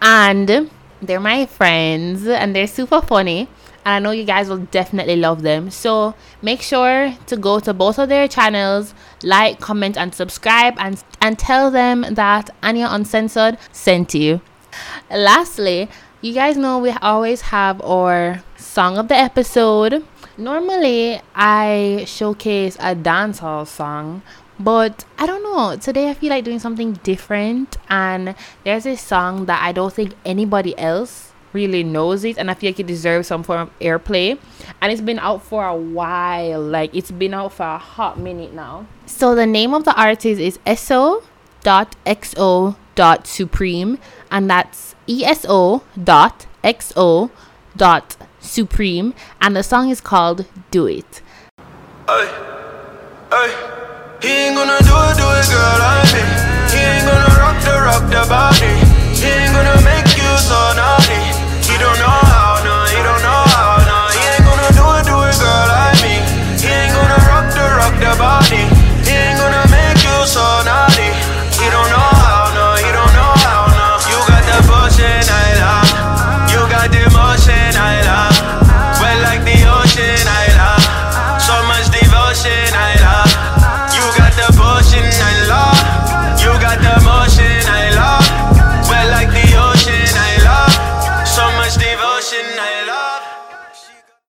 and 0.00 0.70
they're 1.02 1.20
my 1.20 1.46
friends, 1.46 2.26
and 2.26 2.54
they're 2.54 2.66
super 2.66 3.00
funny. 3.02 3.48
And 3.84 3.94
I 3.94 3.98
know 3.98 4.10
you 4.10 4.24
guys 4.24 4.48
will 4.48 4.58
definitely 4.58 5.16
love 5.16 5.42
them. 5.42 5.70
So 5.70 6.14
make 6.42 6.60
sure 6.60 7.14
to 7.26 7.36
go 7.36 7.60
to 7.60 7.72
both 7.72 7.98
of 7.98 8.08
their 8.08 8.28
channels, 8.28 8.94
like, 9.22 9.60
comment, 9.60 9.96
and 9.96 10.14
subscribe, 10.14 10.74
and 10.78 11.02
and 11.20 11.38
tell 11.38 11.70
them 11.70 12.04
that 12.10 12.50
Anya 12.62 12.88
Uncensored 12.90 13.58
sent 13.72 14.14
you. 14.14 14.40
Lastly, 15.10 15.88
you 16.20 16.34
guys 16.34 16.56
know 16.56 16.78
we 16.78 16.90
always 17.02 17.40
have 17.40 17.80
our 17.82 18.42
song 18.56 18.98
of 18.98 19.08
the 19.08 19.14
episode 19.14 20.04
normally 20.40 21.20
I 21.34 22.04
showcase 22.06 22.76
a 22.76 22.96
dancehall 22.96 23.66
song, 23.66 24.22
but 24.58 25.04
I 25.18 25.26
don't 25.26 25.42
know. 25.42 25.76
Today 25.76 26.08
I 26.08 26.14
feel 26.14 26.30
like 26.30 26.44
doing 26.44 26.58
something 26.58 26.94
different, 27.04 27.76
and 27.88 28.34
there's 28.64 28.86
a 28.86 28.96
song 28.96 29.46
that 29.46 29.62
I 29.62 29.72
don't 29.72 29.92
think 29.92 30.14
anybody 30.24 30.76
else 30.78 31.32
really 31.52 31.82
knows 31.82 32.24
it, 32.24 32.38
and 32.38 32.50
I 32.50 32.54
feel 32.54 32.70
like 32.70 32.80
it 32.80 32.86
deserves 32.86 33.28
some 33.28 33.42
form 33.42 33.60
of 33.60 33.78
airplay. 33.80 34.38
And 34.80 34.90
it's 34.92 35.00
been 35.02 35.18
out 35.18 35.42
for 35.42 35.66
a 35.66 35.76
while, 35.76 36.62
like 36.62 36.94
it's 36.94 37.10
been 37.10 37.34
out 37.34 37.52
for 37.52 37.66
a 37.66 37.78
hot 37.78 38.18
minute 38.18 38.54
now. 38.54 38.86
So 39.06 39.34
the 39.34 39.46
name 39.46 39.74
of 39.74 39.84
the 39.84 39.94
artist 39.94 40.40
is 40.40 40.58
eso 40.64 41.22
dot 41.62 41.96
xo 42.06 42.76
dot 42.94 43.26
supreme, 43.26 43.98
and 44.30 44.48
that's 44.48 44.94
ESO.XO.Supreme, 45.10 45.82
and 49.40 49.56
the 49.56 49.62
song 49.64 49.90
is 49.90 50.00
called 50.00 50.46
Do 50.70 50.86
It. 50.86 51.20
Hey, 52.06 52.28
hey. 53.30 53.50
He 54.22 54.28
ain't 54.28 54.54
gonna 54.54 54.78
do 54.86 54.94
it, 54.94 55.16
do 55.18 55.26
it, 55.26 55.48
girl, 55.50 55.82
I 55.82 56.06
mean. 56.14 56.30
He 56.70 56.78
ain't 56.78 57.02
gonna 57.08 57.26
rock 57.42 57.58
the, 57.66 57.74
rock 57.82 58.06
the 58.06 58.22
body. 58.30 58.78
He 59.18 59.26
ain't 59.26 59.50
gonna 59.50 59.82
make 59.82 60.06
you 60.14 60.30
so 60.38 60.60
naughty. 60.78 61.18
He 61.66 61.74
don't 61.74 61.98
know 61.98 62.20
how, 62.30 62.62
no, 62.62 62.86
he 62.86 63.02
don't 63.02 63.22
know 63.26 63.42
how, 63.50 63.82
no. 63.82 64.14
He 64.14 64.22
ain't 64.22 64.46
gonna 64.46 64.70
do 64.78 64.86
it, 64.94 65.10
do 65.10 65.16
it, 65.26 65.34
girl, 65.42 65.70
I 65.74 65.90
mean. 66.06 66.22
He 66.54 66.70
ain't 66.70 66.94
gonna 66.94 67.18
rock 67.26 67.50
the, 67.50 67.66
rock 67.74 67.98
the 67.98 68.14
body. 68.14 68.69